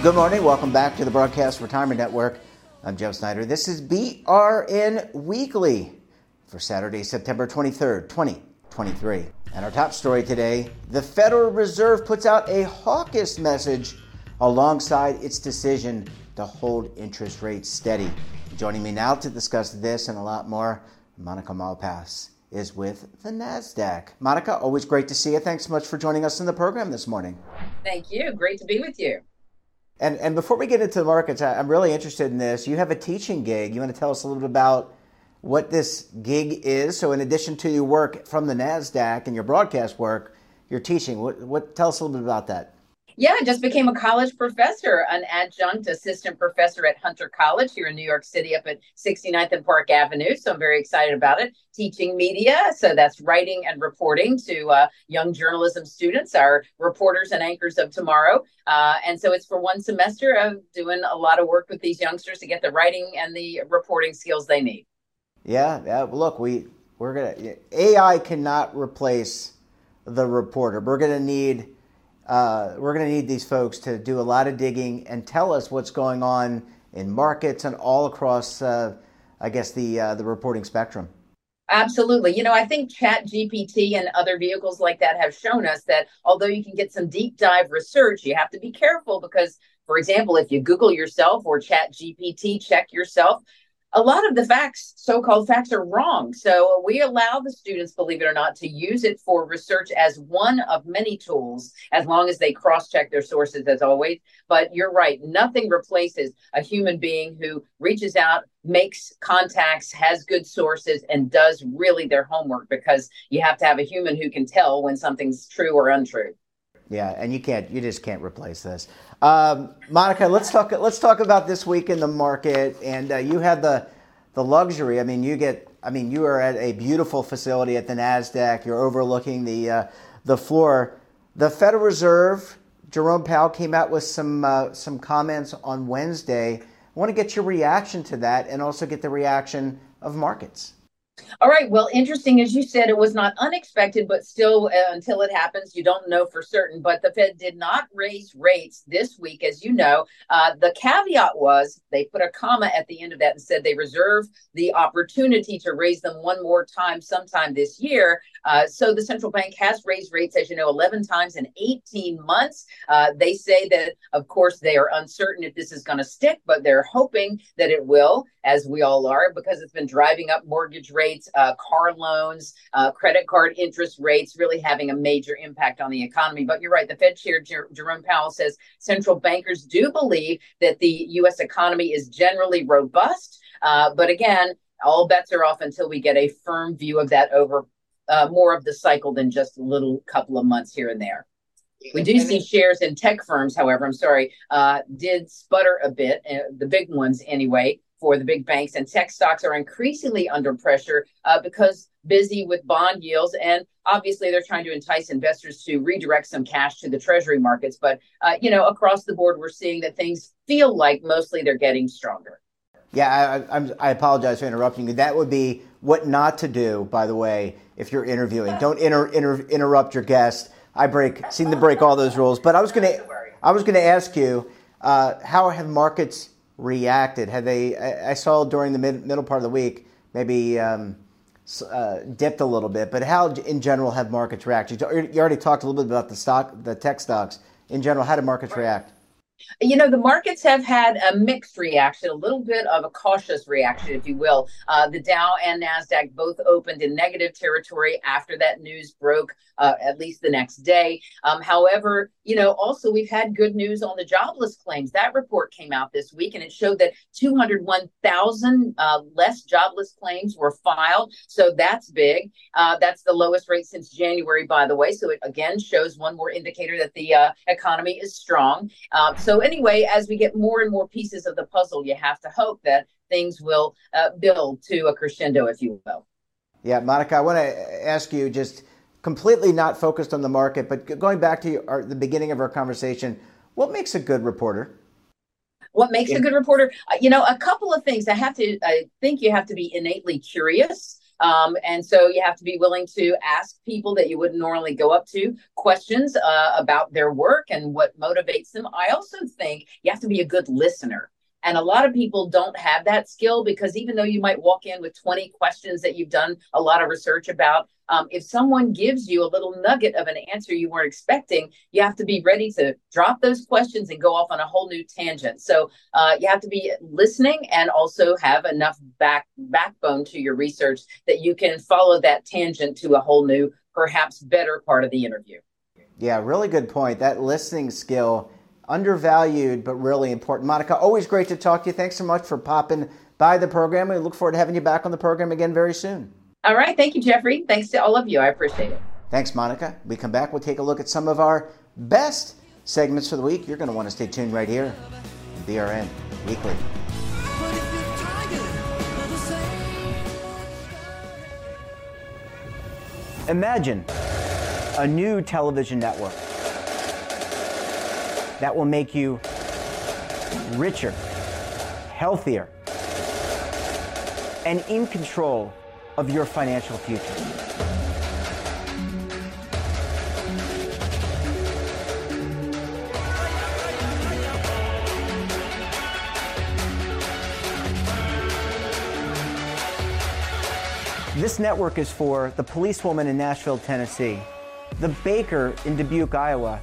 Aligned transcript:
Well, 0.00 0.12
good 0.12 0.18
morning. 0.18 0.42
Welcome 0.42 0.72
back 0.72 0.96
to 0.96 1.04
the 1.04 1.10
Broadcast 1.10 1.60
Retirement 1.60 1.98
Network. 1.98 2.40
I'm 2.82 2.96
Joe 2.96 3.12
Snyder. 3.12 3.44
This 3.44 3.68
is 3.68 3.82
BRN 3.82 5.12
Weekly 5.12 5.92
for 6.46 6.58
Saturday, 6.58 7.02
September 7.02 7.46
23rd, 7.46 8.08
2023. 8.08 9.26
And 9.52 9.62
our 9.62 9.70
top 9.70 9.92
story 9.92 10.22
today 10.22 10.70
the 10.88 11.02
Federal 11.02 11.50
Reserve 11.50 12.06
puts 12.06 12.24
out 12.24 12.48
a 12.48 12.62
hawkish 12.62 13.36
message 13.36 13.96
alongside 14.40 15.16
its 15.16 15.38
decision 15.38 16.08
to 16.34 16.46
hold 16.46 16.96
interest 16.96 17.42
rates 17.42 17.68
steady. 17.68 18.10
Joining 18.56 18.82
me 18.82 18.92
now 18.92 19.14
to 19.16 19.28
discuss 19.28 19.72
this 19.72 20.08
and 20.08 20.16
a 20.16 20.22
lot 20.22 20.48
more, 20.48 20.82
Monica 21.18 21.52
Malpass 21.52 22.30
is 22.50 22.74
with 22.74 23.06
the 23.22 23.28
NASDAQ. 23.28 24.08
Monica, 24.18 24.56
always 24.56 24.86
great 24.86 25.08
to 25.08 25.14
see 25.14 25.34
you. 25.34 25.40
Thanks 25.40 25.66
so 25.66 25.72
much 25.74 25.86
for 25.86 25.98
joining 25.98 26.24
us 26.24 26.40
in 26.40 26.46
the 26.46 26.54
program 26.54 26.90
this 26.90 27.06
morning. 27.06 27.38
Thank 27.84 28.10
you. 28.10 28.32
Great 28.32 28.58
to 28.60 28.64
be 28.64 28.80
with 28.80 28.98
you. 28.98 29.20
And 30.00 30.16
and 30.16 30.34
before 30.34 30.56
we 30.56 30.66
get 30.66 30.80
into 30.80 30.98
the 30.98 31.04
markets, 31.04 31.42
I, 31.42 31.60
am 31.60 31.68
really 31.68 31.92
interested 31.92 32.32
in 32.32 32.38
this. 32.38 32.66
You 32.66 32.76
have 32.78 32.90
a 32.90 32.96
teaching 32.96 33.44
gig. 33.44 33.74
You 33.74 33.80
want 33.80 33.94
to 33.94 33.98
tell 33.98 34.10
us 34.10 34.24
a 34.24 34.26
little 34.26 34.40
bit 34.40 34.50
about 34.50 34.94
what 35.42 35.70
this 35.70 36.08
gig 36.22 36.64
is? 36.64 36.98
So, 36.98 37.12
in 37.12 37.20
addition 37.20 37.56
to 37.58 37.70
your 37.70 37.84
work 37.84 38.26
from 38.26 38.46
the 38.46 38.54
Nasdaq 38.54 39.26
and 39.26 39.34
your 39.34 39.44
broadcast 39.44 39.98
work, 39.98 40.34
you're 40.70 40.80
teaching. 40.80 41.20
What 41.20 41.40
what? 41.42 41.76
Tell 41.76 41.88
us 41.88 42.00
a 42.00 42.04
little 42.04 42.18
bit 42.18 42.24
about 42.24 42.46
that. 42.46 42.74
Yeah, 43.20 43.34
I 43.38 43.44
just 43.44 43.60
became 43.60 43.86
a 43.86 43.92
college 43.92 44.34
professor, 44.38 45.04
an 45.10 45.24
adjunct 45.30 45.86
assistant 45.88 46.38
professor 46.38 46.86
at 46.86 46.96
Hunter 46.96 47.28
College 47.28 47.74
here 47.74 47.88
in 47.88 47.94
New 47.94 48.02
York 48.02 48.24
City 48.24 48.56
up 48.56 48.66
at 48.66 48.78
69th 48.96 49.52
and 49.52 49.62
Park 49.62 49.90
Avenue. 49.90 50.34
So 50.34 50.54
I'm 50.54 50.58
very 50.58 50.80
excited 50.80 51.12
about 51.12 51.38
it. 51.38 51.54
Teaching 51.74 52.16
media. 52.16 52.58
So 52.74 52.94
that's 52.94 53.20
writing 53.20 53.64
and 53.68 53.82
reporting 53.82 54.38
to 54.46 54.68
uh, 54.68 54.86
young 55.08 55.34
journalism 55.34 55.84
students, 55.84 56.34
our 56.34 56.64
reporters 56.78 57.32
and 57.32 57.42
anchors 57.42 57.76
of 57.76 57.90
tomorrow. 57.90 58.42
Uh, 58.66 58.94
and 59.06 59.20
so 59.20 59.34
it's 59.34 59.44
for 59.44 59.60
one 59.60 59.82
semester 59.82 60.32
of 60.32 60.62
doing 60.72 61.02
a 61.04 61.14
lot 61.14 61.38
of 61.38 61.46
work 61.46 61.68
with 61.68 61.82
these 61.82 62.00
youngsters 62.00 62.38
to 62.38 62.46
get 62.46 62.62
the 62.62 62.72
writing 62.72 63.12
and 63.18 63.36
the 63.36 63.60
reporting 63.68 64.14
skills 64.14 64.46
they 64.46 64.62
need. 64.62 64.86
Yeah. 65.44 65.82
yeah 65.84 66.04
look, 66.04 66.38
we, 66.38 66.68
we're 66.98 67.34
to, 67.34 67.58
AI 67.70 68.18
cannot 68.18 68.74
replace 68.74 69.52
the 70.06 70.24
reporter. 70.24 70.80
We're 70.80 70.96
to 70.96 71.20
need 71.20 71.66
uh, 72.30 72.76
we're 72.78 72.94
going 72.94 73.06
to 73.06 73.12
need 73.12 73.26
these 73.26 73.44
folks 73.44 73.78
to 73.80 73.98
do 73.98 74.20
a 74.20 74.22
lot 74.22 74.46
of 74.46 74.56
digging 74.56 75.04
and 75.08 75.26
tell 75.26 75.52
us 75.52 75.68
what's 75.68 75.90
going 75.90 76.22
on 76.22 76.62
in 76.92 77.10
markets 77.10 77.64
and 77.64 77.74
all 77.74 78.06
across, 78.06 78.62
uh, 78.62 78.96
I 79.40 79.50
guess, 79.50 79.72
the 79.72 79.98
uh, 79.98 80.14
the 80.14 80.24
reporting 80.24 80.62
spectrum. 80.62 81.08
Absolutely. 81.68 82.36
You 82.36 82.44
know, 82.44 82.52
I 82.52 82.64
think 82.64 82.92
Chat 82.92 83.26
GPT 83.26 83.96
and 83.96 84.08
other 84.14 84.38
vehicles 84.38 84.78
like 84.78 85.00
that 85.00 85.20
have 85.20 85.34
shown 85.34 85.66
us 85.66 85.82
that 85.84 86.06
although 86.24 86.46
you 86.46 86.62
can 86.62 86.74
get 86.74 86.92
some 86.92 87.08
deep 87.08 87.36
dive 87.36 87.70
research, 87.70 88.24
you 88.24 88.36
have 88.36 88.50
to 88.50 88.60
be 88.60 88.70
careful 88.70 89.20
because, 89.20 89.58
for 89.86 89.98
example, 89.98 90.36
if 90.36 90.52
you 90.52 90.60
Google 90.60 90.92
yourself 90.92 91.44
or 91.44 91.58
Chat 91.58 91.92
GPT, 91.92 92.64
check 92.64 92.92
yourself, 92.92 93.42
a 93.92 94.00
lot 94.00 94.28
of 94.28 94.36
the 94.36 94.44
facts, 94.44 94.92
so 94.96 95.20
called 95.20 95.48
facts, 95.48 95.72
are 95.72 95.84
wrong. 95.84 96.32
So 96.32 96.82
we 96.86 97.00
allow 97.00 97.40
the 97.44 97.50
students, 97.50 97.92
believe 97.92 98.22
it 98.22 98.26
or 98.26 98.32
not, 98.32 98.54
to 98.56 98.68
use 98.68 99.02
it 99.02 99.18
for 99.20 99.46
research 99.46 99.90
as 99.90 100.20
one 100.20 100.60
of 100.60 100.86
many 100.86 101.16
tools, 101.16 101.72
as 101.90 102.06
long 102.06 102.28
as 102.28 102.38
they 102.38 102.52
cross 102.52 102.88
check 102.88 103.10
their 103.10 103.22
sources, 103.22 103.66
as 103.66 103.82
always. 103.82 104.20
But 104.48 104.74
you're 104.74 104.92
right, 104.92 105.20
nothing 105.22 105.68
replaces 105.68 106.32
a 106.54 106.60
human 106.60 106.98
being 106.98 107.36
who 107.40 107.64
reaches 107.80 108.14
out, 108.14 108.44
makes 108.62 109.12
contacts, 109.20 109.92
has 109.92 110.24
good 110.24 110.46
sources, 110.46 111.04
and 111.08 111.30
does 111.30 111.64
really 111.74 112.06
their 112.06 112.24
homework 112.24 112.68
because 112.68 113.10
you 113.28 113.40
have 113.42 113.58
to 113.58 113.64
have 113.64 113.80
a 113.80 113.84
human 113.84 114.16
who 114.16 114.30
can 114.30 114.46
tell 114.46 114.82
when 114.82 114.96
something's 114.96 115.48
true 115.48 115.74
or 115.74 115.88
untrue. 115.88 116.34
Yeah, 116.90 117.14
and 117.16 117.32
you 117.32 117.38
can't, 117.38 117.70
you 117.70 117.80
just 117.80 118.02
can't 118.02 118.20
replace 118.20 118.64
this. 118.64 118.88
Um, 119.22 119.74
Monica, 119.88 120.26
let's 120.26 120.50
talk. 120.50 120.72
Let's 120.72 120.98
talk 120.98 121.20
about 121.20 121.46
this 121.46 121.64
week 121.64 121.88
in 121.88 122.00
the 122.00 122.08
market. 122.08 122.76
And 122.82 123.12
uh, 123.12 123.16
you 123.18 123.38
had 123.38 123.62
the 123.62 123.86
the 124.34 124.42
luxury. 124.42 124.98
I 124.98 125.04
mean, 125.04 125.22
you 125.22 125.36
get. 125.36 125.68
I 125.82 125.90
mean, 125.90 126.10
you 126.10 126.24
are 126.24 126.40
at 126.40 126.56
a 126.56 126.72
beautiful 126.72 127.22
facility 127.22 127.76
at 127.76 127.86
the 127.86 127.94
Nasdaq. 127.94 128.66
You're 128.66 128.84
overlooking 128.84 129.44
the 129.44 129.70
uh, 129.70 129.86
the 130.24 130.36
floor. 130.36 130.96
The 131.36 131.48
Federal 131.48 131.84
Reserve, 131.84 132.58
Jerome 132.90 133.22
Powell 133.22 133.50
came 133.50 133.72
out 133.72 133.90
with 133.90 134.02
some 134.02 134.44
uh, 134.44 134.72
some 134.72 134.98
comments 134.98 135.54
on 135.62 135.86
Wednesday. 135.86 136.56
I 136.60 136.98
want 136.98 137.08
to 137.08 137.14
get 137.14 137.36
your 137.36 137.44
reaction 137.44 138.02
to 138.04 138.16
that, 138.18 138.48
and 138.48 138.60
also 138.60 138.84
get 138.84 139.00
the 139.00 139.10
reaction 139.10 139.78
of 140.02 140.16
markets. 140.16 140.72
All 141.40 141.48
right. 141.48 141.70
Well, 141.70 141.88
interesting. 141.92 142.40
As 142.40 142.54
you 142.54 142.62
said, 142.62 142.88
it 142.88 142.96
was 142.96 143.14
not 143.14 143.34
unexpected, 143.38 144.06
but 144.06 144.24
still, 144.24 144.70
uh, 144.72 144.92
until 144.92 145.22
it 145.22 145.32
happens, 145.32 145.74
you 145.74 145.82
don't 145.82 146.08
know 146.08 146.26
for 146.26 146.42
certain. 146.42 146.82
But 146.82 147.02
the 147.02 147.12
Fed 147.12 147.38
did 147.38 147.56
not 147.56 147.88
raise 147.94 148.34
rates 148.34 148.84
this 148.86 149.18
week, 149.18 149.42
as 149.44 149.64
you 149.64 149.72
know. 149.72 150.06
Uh, 150.28 150.54
the 150.60 150.74
caveat 150.80 151.38
was 151.38 151.80
they 151.90 152.04
put 152.04 152.22
a 152.22 152.28
comma 152.30 152.70
at 152.76 152.86
the 152.88 153.02
end 153.02 153.12
of 153.12 153.18
that 153.20 153.32
and 153.32 153.42
said 153.42 153.62
they 153.62 153.74
reserve 153.74 154.26
the 154.54 154.74
opportunity 154.74 155.58
to 155.60 155.72
raise 155.72 156.00
them 156.00 156.22
one 156.22 156.42
more 156.42 156.64
time 156.64 157.00
sometime 157.00 157.54
this 157.54 157.80
year. 157.80 158.20
Uh, 158.44 158.66
so 158.66 158.94
the 158.94 159.02
central 159.02 159.30
bank 159.30 159.54
has 159.58 159.82
raised 159.84 160.12
rates, 160.12 160.36
as 160.36 160.50
you 160.50 160.56
know, 160.56 160.68
11 160.68 161.04
times 161.04 161.36
in 161.36 161.46
18 161.60 162.24
months. 162.24 162.66
Uh, 162.88 163.08
they 163.16 163.34
say 163.34 163.68
that, 163.68 163.94
of 164.12 164.26
course, 164.28 164.60
they 164.60 164.76
are 164.76 164.90
uncertain 164.94 165.44
if 165.44 165.54
this 165.54 165.72
is 165.72 165.82
going 165.82 165.98
to 165.98 166.04
stick, 166.04 166.40
but 166.46 166.62
they're 166.62 166.82
hoping 166.82 167.40
that 167.56 167.70
it 167.70 167.84
will, 167.84 168.24
as 168.44 168.66
we 168.66 168.82
all 168.82 169.06
are, 169.06 169.32
because 169.34 169.60
it's 169.60 169.72
been 169.72 169.86
driving 169.86 170.30
up 170.30 170.46
mortgage 170.46 170.90
rates 170.90 171.09
rates, 171.10 171.28
uh, 171.34 171.54
car 171.56 171.92
loans, 171.94 172.54
uh, 172.72 172.90
credit 172.90 173.26
card 173.26 173.54
interest 173.56 173.98
rates, 174.00 174.36
really 174.38 174.58
having 174.58 174.90
a 174.90 174.94
major 174.94 175.36
impact 175.36 175.80
on 175.80 175.90
the 175.90 176.02
economy. 176.02 176.44
But 176.44 176.60
you're 176.60 176.70
right. 176.70 176.88
The 176.88 176.96
Fed 176.96 177.16
Chair 177.16 177.40
Jer- 177.40 177.68
Jerome 177.72 178.02
Powell 178.02 178.30
says 178.30 178.56
central 178.78 179.18
bankers 179.18 179.64
do 179.64 179.90
believe 179.92 180.40
that 180.60 180.78
the 180.78 181.06
U.S. 181.20 181.40
economy 181.40 181.92
is 181.92 182.08
generally 182.08 182.64
robust. 182.64 183.40
Uh, 183.62 183.94
but 183.94 184.10
again, 184.10 184.54
all 184.84 185.06
bets 185.06 185.32
are 185.32 185.44
off 185.44 185.60
until 185.60 185.88
we 185.88 186.00
get 186.00 186.16
a 186.16 186.32
firm 186.44 186.76
view 186.76 187.00
of 187.00 187.10
that 187.10 187.32
over 187.32 187.66
uh, 188.08 188.28
more 188.30 188.54
of 188.56 188.64
the 188.64 188.72
cycle 188.72 189.12
than 189.12 189.30
just 189.30 189.58
a 189.58 189.62
little 189.62 190.02
couple 190.06 190.38
of 190.38 190.46
months 190.46 190.74
here 190.74 190.88
and 190.88 191.00
there. 191.00 191.26
We 191.94 192.02
do 192.02 192.18
see 192.18 192.42
shares 192.42 192.82
in 192.82 192.94
tech 192.94 193.24
firms, 193.26 193.56
however, 193.56 193.86
I'm 193.86 193.94
sorry, 193.94 194.34
uh, 194.50 194.80
did 194.96 195.30
sputter 195.30 195.80
a 195.82 195.90
bit, 195.90 196.20
uh, 196.30 196.52
the 196.58 196.66
big 196.66 196.90
ones 196.90 197.22
anyway 197.26 197.80
for 198.00 198.16
the 198.16 198.24
big 198.24 198.46
banks, 198.46 198.74
and 198.74 198.88
tech 198.88 199.10
stocks 199.10 199.44
are 199.44 199.54
increasingly 199.54 200.28
under 200.28 200.54
pressure 200.54 201.06
uh, 201.24 201.40
because 201.40 201.88
busy 202.06 202.46
with 202.46 202.66
bond 202.66 203.04
yields. 203.04 203.36
And 203.42 203.66
obviously, 203.84 204.30
they're 204.30 204.42
trying 204.46 204.64
to 204.64 204.72
entice 204.72 205.10
investors 205.10 205.62
to 205.64 205.78
redirect 205.78 206.26
some 206.26 206.44
cash 206.44 206.80
to 206.80 206.88
the 206.88 206.98
treasury 206.98 207.38
markets. 207.38 207.76
But, 207.80 208.00
uh, 208.22 208.36
you 208.40 208.50
know, 208.50 208.66
across 208.66 209.04
the 209.04 209.14
board, 209.14 209.38
we're 209.38 209.50
seeing 209.50 209.80
that 209.82 209.96
things 209.96 210.32
feel 210.46 210.74
like 210.74 211.02
mostly 211.04 211.42
they're 211.42 211.58
getting 211.58 211.86
stronger. 211.86 212.40
Yeah, 212.92 213.44
I, 213.50 213.58
I, 213.58 213.70
I 213.78 213.90
apologize 213.90 214.40
for 214.40 214.46
interrupting 214.46 214.88
you. 214.88 214.94
That 214.94 215.14
would 215.14 215.30
be 215.30 215.62
what 215.80 216.08
not 216.08 216.38
to 216.38 216.48
do, 216.48 216.88
by 216.90 217.06
the 217.06 217.14
way, 217.14 217.54
if 217.76 217.92
you're 217.92 218.04
interviewing. 218.04 218.58
Don't 218.58 218.78
inter, 218.78 219.06
inter, 219.06 219.40
interrupt 219.48 219.94
your 219.94 220.02
guest. 220.02 220.50
I 220.74 220.86
break, 220.86 221.30
seem 221.30 221.50
to 221.50 221.56
break 221.56 221.82
all 221.82 221.96
those 221.96 222.16
rules. 222.16 222.40
But 222.40 222.56
I 222.56 222.62
was 222.62 222.72
going 222.72 222.86
to, 222.86 223.06
I 223.42 223.52
was 223.52 223.62
going 223.62 223.74
to 223.74 223.82
ask 223.82 224.16
you, 224.16 224.50
uh, 224.80 225.14
how 225.22 225.50
have 225.50 225.68
markets 225.68 226.30
reacted? 226.60 227.28
Have 227.28 227.44
they? 227.44 227.76
I, 227.76 228.10
I 228.10 228.14
saw 228.14 228.44
during 228.44 228.72
the 228.72 228.78
mid, 228.78 229.06
middle 229.06 229.24
part 229.24 229.38
of 229.38 229.42
the 229.42 229.50
week 229.50 229.86
maybe 230.12 230.58
um, 230.58 230.96
uh, 231.70 232.00
dipped 232.16 232.40
a 232.40 232.44
little 232.44 232.68
bit, 232.68 232.90
but 232.90 233.02
how 233.02 233.28
in 233.28 233.60
general 233.60 233.90
have 233.90 234.10
markets 234.10 234.46
reacted? 234.46 234.80
You 234.80 235.20
already 235.20 235.36
talked 235.36 235.62
a 235.62 235.66
little 235.66 235.82
bit 235.84 235.90
about 235.90 236.08
the 236.08 236.16
stock, 236.16 236.52
the 236.62 236.74
tech 236.74 237.00
stocks. 237.00 237.38
In 237.68 237.82
general, 237.82 238.04
how 238.04 238.16
did 238.16 238.24
markets 238.24 238.56
react? 238.56 238.92
You 239.60 239.76
know, 239.76 239.90
the 239.90 239.96
markets 239.96 240.42
have 240.42 240.64
had 240.64 240.96
a 240.96 241.16
mixed 241.16 241.58
reaction, 241.58 242.10
a 242.10 242.14
little 242.14 242.40
bit 242.40 242.66
of 242.66 242.84
a 242.84 242.90
cautious 242.90 243.46
reaction, 243.48 243.92
if 243.92 244.06
you 244.06 244.16
will. 244.16 244.48
Uh, 244.68 244.88
the 244.88 245.00
Dow 245.00 245.34
and 245.44 245.62
NASDAQ 245.62 246.14
both 246.14 246.38
opened 246.46 246.82
in 246.82 246.94
negative 246.94 247.34
territory 247.34 248.00
after 248.04 248.38
that 248.38 248.60
news 248.60 248.92
broke, 248.92 249.34
uh, 249.58 249.74
at 249.82 249.98
least 249.98 250.22
the 250.22 250.30
next 250.30 250.58
day. 250.58 251.00
Um, 251.24 251.42
however, 251.42 252.10
you 252.24 252.36
know, 252.36 252.52
also 252.52 252.90
we've 252.90 253.10
had 253.10 253.36
good 253.36 253.54
news 253.54 253.82
on 253.82 253.96
the 253.96 254.04
jobless 254.04 254.56
claims. 254.56 254.90
That 254.92 255.14
report 255.14 255.52
came 255.52 255.72
out 255.72 255.92
this 255.92 256.12
week 256.12 256.34
and 256.34 256.42
it 256.42 256.52
showed 256.52 256.78
that 256.78 256.92
201,000 257.14 258.74
uh, 258.78 259.00
less 259.14 259.42
jobless 259.42 259.94
claims 260.00 260.36
were 260.36 260.56
filed. 260.62 261.12
So 261.28 261.52
that's 261.56 261.90
big. 261.90 262.30
Uh, 262.54 262.76
that's 262.78 263.02
the 263.02 263.12
lowest 263.12 263.48
rate 263.48 263.66
since 263.66 263.90
January, 263.90 264.46
by 264.46 264.66
the 264.66 264.76
way. 264.76 264.92
So 264.92 265.10
it 265.10 265.18
again 265.22 265.58
shows 265.58 265.98
one 265.98 266.16
more 266.16 266.30
indicator 266.30 266.78
that 266.78 266.94
the 266.94 267.14
uh, 267.14 267.32
economy 267.46 267.98
is 267.98 268.16
strong. 268.16 268.70
Um, 268.92 269.16
so 269.16 269.29
so 269.30 269.38
anyway, 269.38 269.88
as 269.88 270.08
we 270.08 270.16
get 270.16 270.34
more 270.34 270.60
and 270.60 270.72
more 270.72 270.88
pieces 270.88 271.24
of 271.24 271.36
the 271.36 271.46
puzzle, 271.46 271.86
you 271.86 271.94
have 271.94 272.18
to 272.22 272.28
hope 272.30 272.60
that 272.64 272.88
things 273.08 273.40
will 273.40 273.76
uh, 273.94 274.10
build 274.18 274.60
to 274.64 274.86
a 274.88 274.92
crescendo, 274.92 275.46
if 275.46 275.62
you 275.62 275.80
will. 275.86 276.04
Yeah, 276.64 276.80
Monica, 276.80 277.14
I 277.14 277.20
want 277.20 277.38
to 277.38 277.88
ask 277.88 278.12
you 278.12 278.28
just 278.28 278.64
completely 279.02 279.52
not 279.52 279.78
focused 279.78 280.12
on 280.12 280.20
the 280.20 280.28
market, 280.28 280.68
but 280.68 280.98
going 280.98 281.20
back 281.20 281.40
to 281.42 281.64
our, 281.68 281.84
the 281.84 281.94
beginning 281.94 282.32
of 282.32 282.40
our 282.40 282.48
conversation, 282.48 283.20
what 283.54 283.70
makes 283.70 283.94
a 283.94 284.00
good 284.00 284.24
reporter? 284.24 284.80
What 285.74 285.92
makes 285.92 286.10
yeah. 286.10 286.16
a 286.18 286.20
good 286.20 286.34
reporter? 286.34 286.72
Uh, 286.90 286.96
you 287.00 287.08
know, 287.08 287.22
a 287.22 287.38
couple 287.38 287.72
of 287.72 287.84
things. 287.84 288.08
I 288.08 288.14
have 288.14 288.34
to. 288.34 288.58
I 288.64 288.86
think 289.00 289.22
you 289.22 289.30
have 289.30 289.46
to 289.46 289.54
be 289.54 289.72
innately 289.72 290.18
curious. 290.18 290.99
Um, 291.20 291.56
and 291.64 291.84
so 291.84 292.08
you 292.08 292.22
have 292.24 292.36
to 292.36 292.44
be 292.44 292.56
willing 292.58 292.86
to 292.94 293.16
ask 293.24 293.56
people 293.64 293.94
that 293.96 294.08
you 294.08 294.18
wouldn't 294.18 294.38
normally 294.38 294.74
go 294.74 294.90
up 294.90 295.06
to 295.08 295.34
questions 295.54 296.16
uh, 296.16 296.52
about 296.56 296.92
their 296.92 297.12
work 297.12 297.46
and 297.50 297.74
what 297.74 297.98
motivates 297.98 298.52
them. 298.52 298.66
I 298.72 298.88
also 298.94 299.18
think 299.38 299.66
you 299.82 299.90
have 299.90 300.00
to 300.00 300.08
be 300.08 300.20
a 300.20 300.26
good 300.26 300.48
listener. 300.48 301.10
And 301.42 301.56
a 301.56 301.62
lot 301.62 301.86
of 301.86 301.94
people 301.94 302.28
don't 302.28 302.56
have 302.58 302.84
that 302.84 303.08
skill 303.08 303.44
because 303.44 303.76
even 303.76 303.96
though 303.96 304.02
you 304.02 304.20
might 304.20 304.40
walk 304.40 304.66
in 304.66 304.80
with 304.80 305.00
20 305.00 305.30
questions 305.30 305.80
that 305.82 305.96
you've 305.96 306.10
done 306.10 306.36
a 306.54 306.60
lot 306.60 306.82
of 306.82 306.88
research 306.88 307.28
about, 307.28 307.68
um, 307.88 308.06
if 308.10 308.22
someone 308.22 308.72
gives 308.72 309.08
you 309.08 309.24
a 309.24 309.28
little 309.28 309.60
nugget 309.60 309.96
of 309.96 310.06
an 310.06 310.16
answer 310.32 310.54
you 310.54 310.70
weren't 310.70 310.86
expecting, 310.86 311.50
you 311.72 311.82
have 311.82 311.96
to 311.96 312.04
be 312.04 312.22
ready 312.24 312.50
to 312.52 312.74
drop 312.92 313.20
those 313.20 313.44
questions 313.44 313.90
and 313.90 314.00
go 314.00 314.14
off 314.14 314.28
on 314.30 314.38
a 314.38 314.46
whole 314.46 314.68
new 314.68 314.84
tangent. 314.84 315.40
So 315.40 315.70
uh, 315.92 316.16
you 316.20 316.28
have 316.28 316.40
to 316.40 316.48
be 316.48 316.72
listening 316.80 317.48
and 317.50 317.68
also 317.68 318.16
have 318.18 318.44
enough 318.44 318.78
back 318.98 319.26
backbone 319.36 320.04
to 320.06 320.20
your 320.20 320.36
research 320.36 320.80
that 321.06 321.20
you 321.20 321.34
can 321.34 321.58
follow 321.58 322.00
that 322.00 322.24
tangent 322.24 322.78
to 322.78 322.94
a 322.94 323.00
whole 323.00 323.26
new, 323.26 323.52
perhaps 323.74 324.20
better 324.20 324.62
part 324.64 324.84
of 324.84 324.90
the 324.90 325.04
interview. 325.04 325.40
Yeah, 325.98 326.20
really 326.22 326.48
good 326.48 326.68
point. 326.68 327.00
That 327.00 327.20
listening 327.20 327.70
skill 327.70 328.30
undervalued 328.70 329.64
but 329.64 329.74
really 329.74 330.12
important. 330.12 330.46
Monica, 330.46 330.76
always 330.76 331.06
great 331.06 331.28
to 331.28 331.36
talk 331.36 331.64
to 331.64 331.70
you. 331.70 331.72
Thanks 331.74 331.96
so 331.96 332.04
much 332.04 332.24
for 332.24 332.38
popping 332.38 332.88
by 333.18 333.36
the 333.36 333.48
program. 333.48 333.88
We 333.88 333.98
look 333.98 334.14
forward 334.14 334.32
to 334.32 334.38
having 334.38 334.54
you 334.54 334.60
back 334.62 334.86
on 334.86 334.92
the 334.92 334.96
program 334.96 335.32
again 335.32 335.52
very 335.52 335.74
soon. 335.74 336.14
All 336.44 336.54
right. 336.54 336.74
Thank 336.76 336.94
you, 336.94 337.02
Jeffrey. 337.02 337.44
Thanks 337.46 337.68
to 337.68 337.82
all 337.82 337.96
of 337.96 338.08
you. 338.08 338.20
I 338.20 338.28
appreciate 338.28 338.72
it. 338.72 338.80
Thanks, 339.10 339.34
Monica. 339.34 339.76
We 339.84 339.96
come 339.96 340.12
back, 340.12 340.32
we'll 340.32 340.40
take 340.40 340.60
a 340.60 340.62
look 340.62 340.78
at 340.78 340.88
some 340.88 341.08
of 341.08 341.18
our 341.18 341.50
best 341.76 342.36
segments 342.64 343.10
for 343.10 343.16
the 343.16 343.22
week. 343.22 343.48
You're 343.48 343.56
going 343.56 343.68
to 343.68 343.74
want 343.74 343.86
to 343.86 343.90
stay 343.90 344.06
tuned 344.06 344.32
right 344.32 344.48
here. 344.48 344.74
BRN 345.46 345.88
Weekly. 346.26 346.54
Imagine 353.28 353.84
a 354.78 354.86
new 354.86 355.20
television 355.20 355.78
network 355.78 356.14
that 358.40 358.54
will 358.54 358.64
make 358.64 358.94
you 358.94 359.20
richer, 360.54 360.90
healthier, 361.92 362.48
and 364.46 364.64
in 364.68 364.86
control 364.86 365.52
of 365.96 366.10
your 366.10 366.24
financial 366.24 366.78
future. 366.78 367.50
This 381.16 381.38
network 381.38 381.76
is 381.76 381.92
for 381.92 382.32
the 382.36 382.42
policewoman 382.42 383.06
in 383.06 383.18
Nashville, 383.18 383.58
Tennessee, 383.58 384.18
the 384.80 384.88
baker 385.04 385.54
in 385.66 385.76
Dubuque, 385.76 386.14
Iowa, 386.14 386.62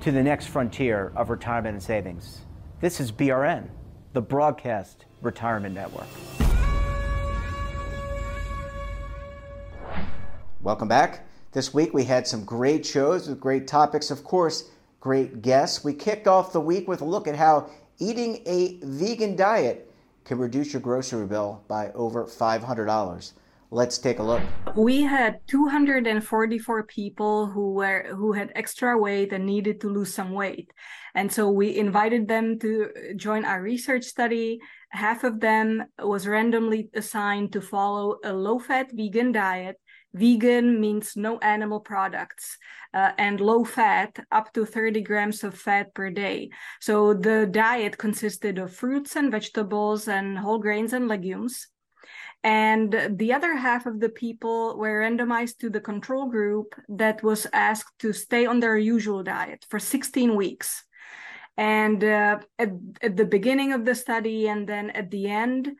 to 0.00 0.10
the 0.10 0.22
next 0.22 0.46
frontier 0.46 1.12
of 1.14 1.28
retirement 1.28 1.74
and 1.74 1.82
savings. 1.82 2.40
This 2.80 3.00
is 3.00 3.12
BRN, 3.12 3.68
the 4.14 4.22
Broadcast 4.22 5.04
Retirement 5.20 5.74
Network. 5.74 6.06
Welcome 10.62 10.88
back. 10.88 11.26
This 11.52 11.74
week 11.74 11.92
we 11.92 12.04
had 12.04 12.26
some 12.26 12.46
great 12.46 12.86
shows 12.86 13.28
with 13.28 13.40
great 13.40 13.66
topics, 13.66 14.10
of 14.10 14.24
course, 14.24 14.70
great 15.00 15.42
guests. 15.42 15.84
We 15.84 15.92
kicked 15.92 16.26
off 16.26 16.54
the 16.54 16.62
week 16.62 16.88
with 16.88 17.02
a 17.02 17.04
look 17.04 17.28
at 17.28 17.36
how 17.36 17.68
eating 17.98 18.40
a 18.46 18.78
vegan 18.82 19.36
diet 19.36 19.92
can 20.24 20.38
reduce 20.38 20.72
your 20.72 20.80
grocery 20.80 21.26
bill 21.26 21.62
by 21.68 21.92
over 21.92 22.24
$500. 22.24 23.32
Let's 23.72 23.98
take 23.98 24.18
a 24.18 24.22
look. 24.24 24.42
We 24.74 25.02
had 25.02 25.46
244 25.46 26.82
people 26.84 27.46
who 27.46 27.74
were 27.74 28.08
who 28.10 28.32
had 28.32 28.50
extra 28.56 28.98
weight 28.98 29.32
and 29.32 29.46
needed 29.46 29.80
to 29.82 29.88
lose 29.88 30.12
some 30.12 30.32
weight. 30.32 30.72
And 31.14 31.30
so 31.30 31.50
we 31.50 31.76
invited 31.76 32.26
them 32.26 32.58
to 32.58 32.90
join 33.14 33.44
our 33.44 33.62
research 33.62 34.04
study. 34.04 34.58
Half 34.90 35.22
of 35.22 35.38
them 35.38 35.84
was 36.00 36.26
randomly 36.26 36.90
assigned 36.94 37.52
to 37.52 37.60
follow 37.60 38.18
a 38.24 38.32
low-fat 38.32 38.90
vegan 38.92 39.30
diet. 39.30 39.76
Vegan 40.14 40.80
means 40.80 41.14
no 41.14 41.38
animal 41.38 41.78
products 41.78 42.58
uh, 42.92 43.12
and 43.18 43.40
low 43.40 43.64
fat, 43.64 44.18
up 44.32 44.52
to 44.54 44.66
30 44.66 45.02
grams 45.02 45.44
of 45.44 45.54
fat 45.54 45.94
per 45.94 46.10
day. 46.10 46.50
So 46.80 47.14
the 47.14 47.46
diet 47.48 47.98
consisted 47.98 48.58
of 48.58 48.74
fruits 48.74 49.14
and 49.14 49.30
vegetables 49.30 50.08
and 50.08 50.36
whole 50.36 50.58
grains 50.58 50.92
and 50.92 51.06
legumes 51.06 51.68
and 52.42 53.16
the 53.16 53.32
other 53.32 53.54
half 53.54 53.86
of 53.86 54.00
the 54.00 54.08
people 54.08 54.78
were 54.78 55.00
randomized 55.02 55.58
to 55.58 55.70
the 55.70 55.80
control 55.80 56.26
group 56.26 56.74
that 56.88 57.22
was 57.22 57.46
asked 57.52 57.98
to 57.98 58.12
stay 58.12 58.46
on 58.46 58.60
their 58.60 58.78
usual 58.78 59.22
diet 59.22 59.66
for 59.68 59.78
16 59.78 60.34
weeks. 60.34 60.84
And 61.56 62.02
uh, 62.02 62.38
at, 62.58 62.70
at 63.02 63.16
the 63.16 63.26
beginning 63.26 63.72
of 63.72 63.84
the 63.84 63.94
study 63.94 64.48
and 64.48 64.66
then 64.66 64.88
at 64.90 65.10
the 65.10 65.28
end, 65.28 65.70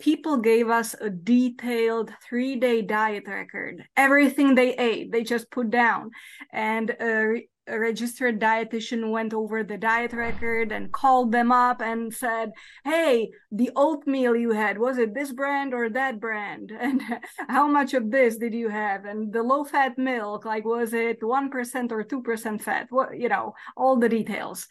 people 0.00 0.38
gave 0.38 0.68
us 0.68 0.94
a 1.00 1.08
detailed 1.08 2.12
three 2.26 2.56
day 2.56 2.80
diet 2.82 3.24
record 3.28 3.84
everything 3.96 4.54
they 4.54 4.74
ate 4.76 5.12
they 5.12 5.22
just 5.22 5.50
put 5.50 5.70
down 5.70 6.10
and 6.52 6.90
uh, 6.98 7.34
registered 7.78 8.40
dietitian 8.40 9.10
went 9.10 9.34
over 9.34 9.62
the 9.62 9.78
diet 9.78 10.12
record 10.12 10.72
and 10.72 10.92
called 10.92 11.32
them 11.32 11.52
up 11.52 11.80
and 11.80 12.12
said, 12.12 12.52
Hey, 12.84 13.30
the 13.52 13.70
oatmeal 13.76 14.36
you 14.36 14.50
had, 14.50 14.78
was 14.78 14.98
it 14.98 15.14
this 15.14 15.32
brand 15.32 15.74
or 15.74 15.88
that 15.90 16.20
brand? 16.20 16.72
And 16.80 17.02
how 17.48 17.68
much 17.68 17.94
of 17.94 18.10
this 18.10 18.36
did 18.36 18.54
you 18.54 18.68
have? 18.68 19.04
And 19.04 19.32
the 19.32 19.42
low 19.42 19.64
fat 19.64 19.96
milk, 19.98 20.44
like, 20.44 20.64
was 20.64 20.92
it 20.92 21.20
1% 21.20 21.92
or 21.92 22.04
2% 22.04 22.60
fat? 22.60 22.86
What, 22.90 23.18
you 23.18 23.28
know, 23.28 23.54
all 23.76 23.96
the 23.96 24.08
details. 24.08 24.66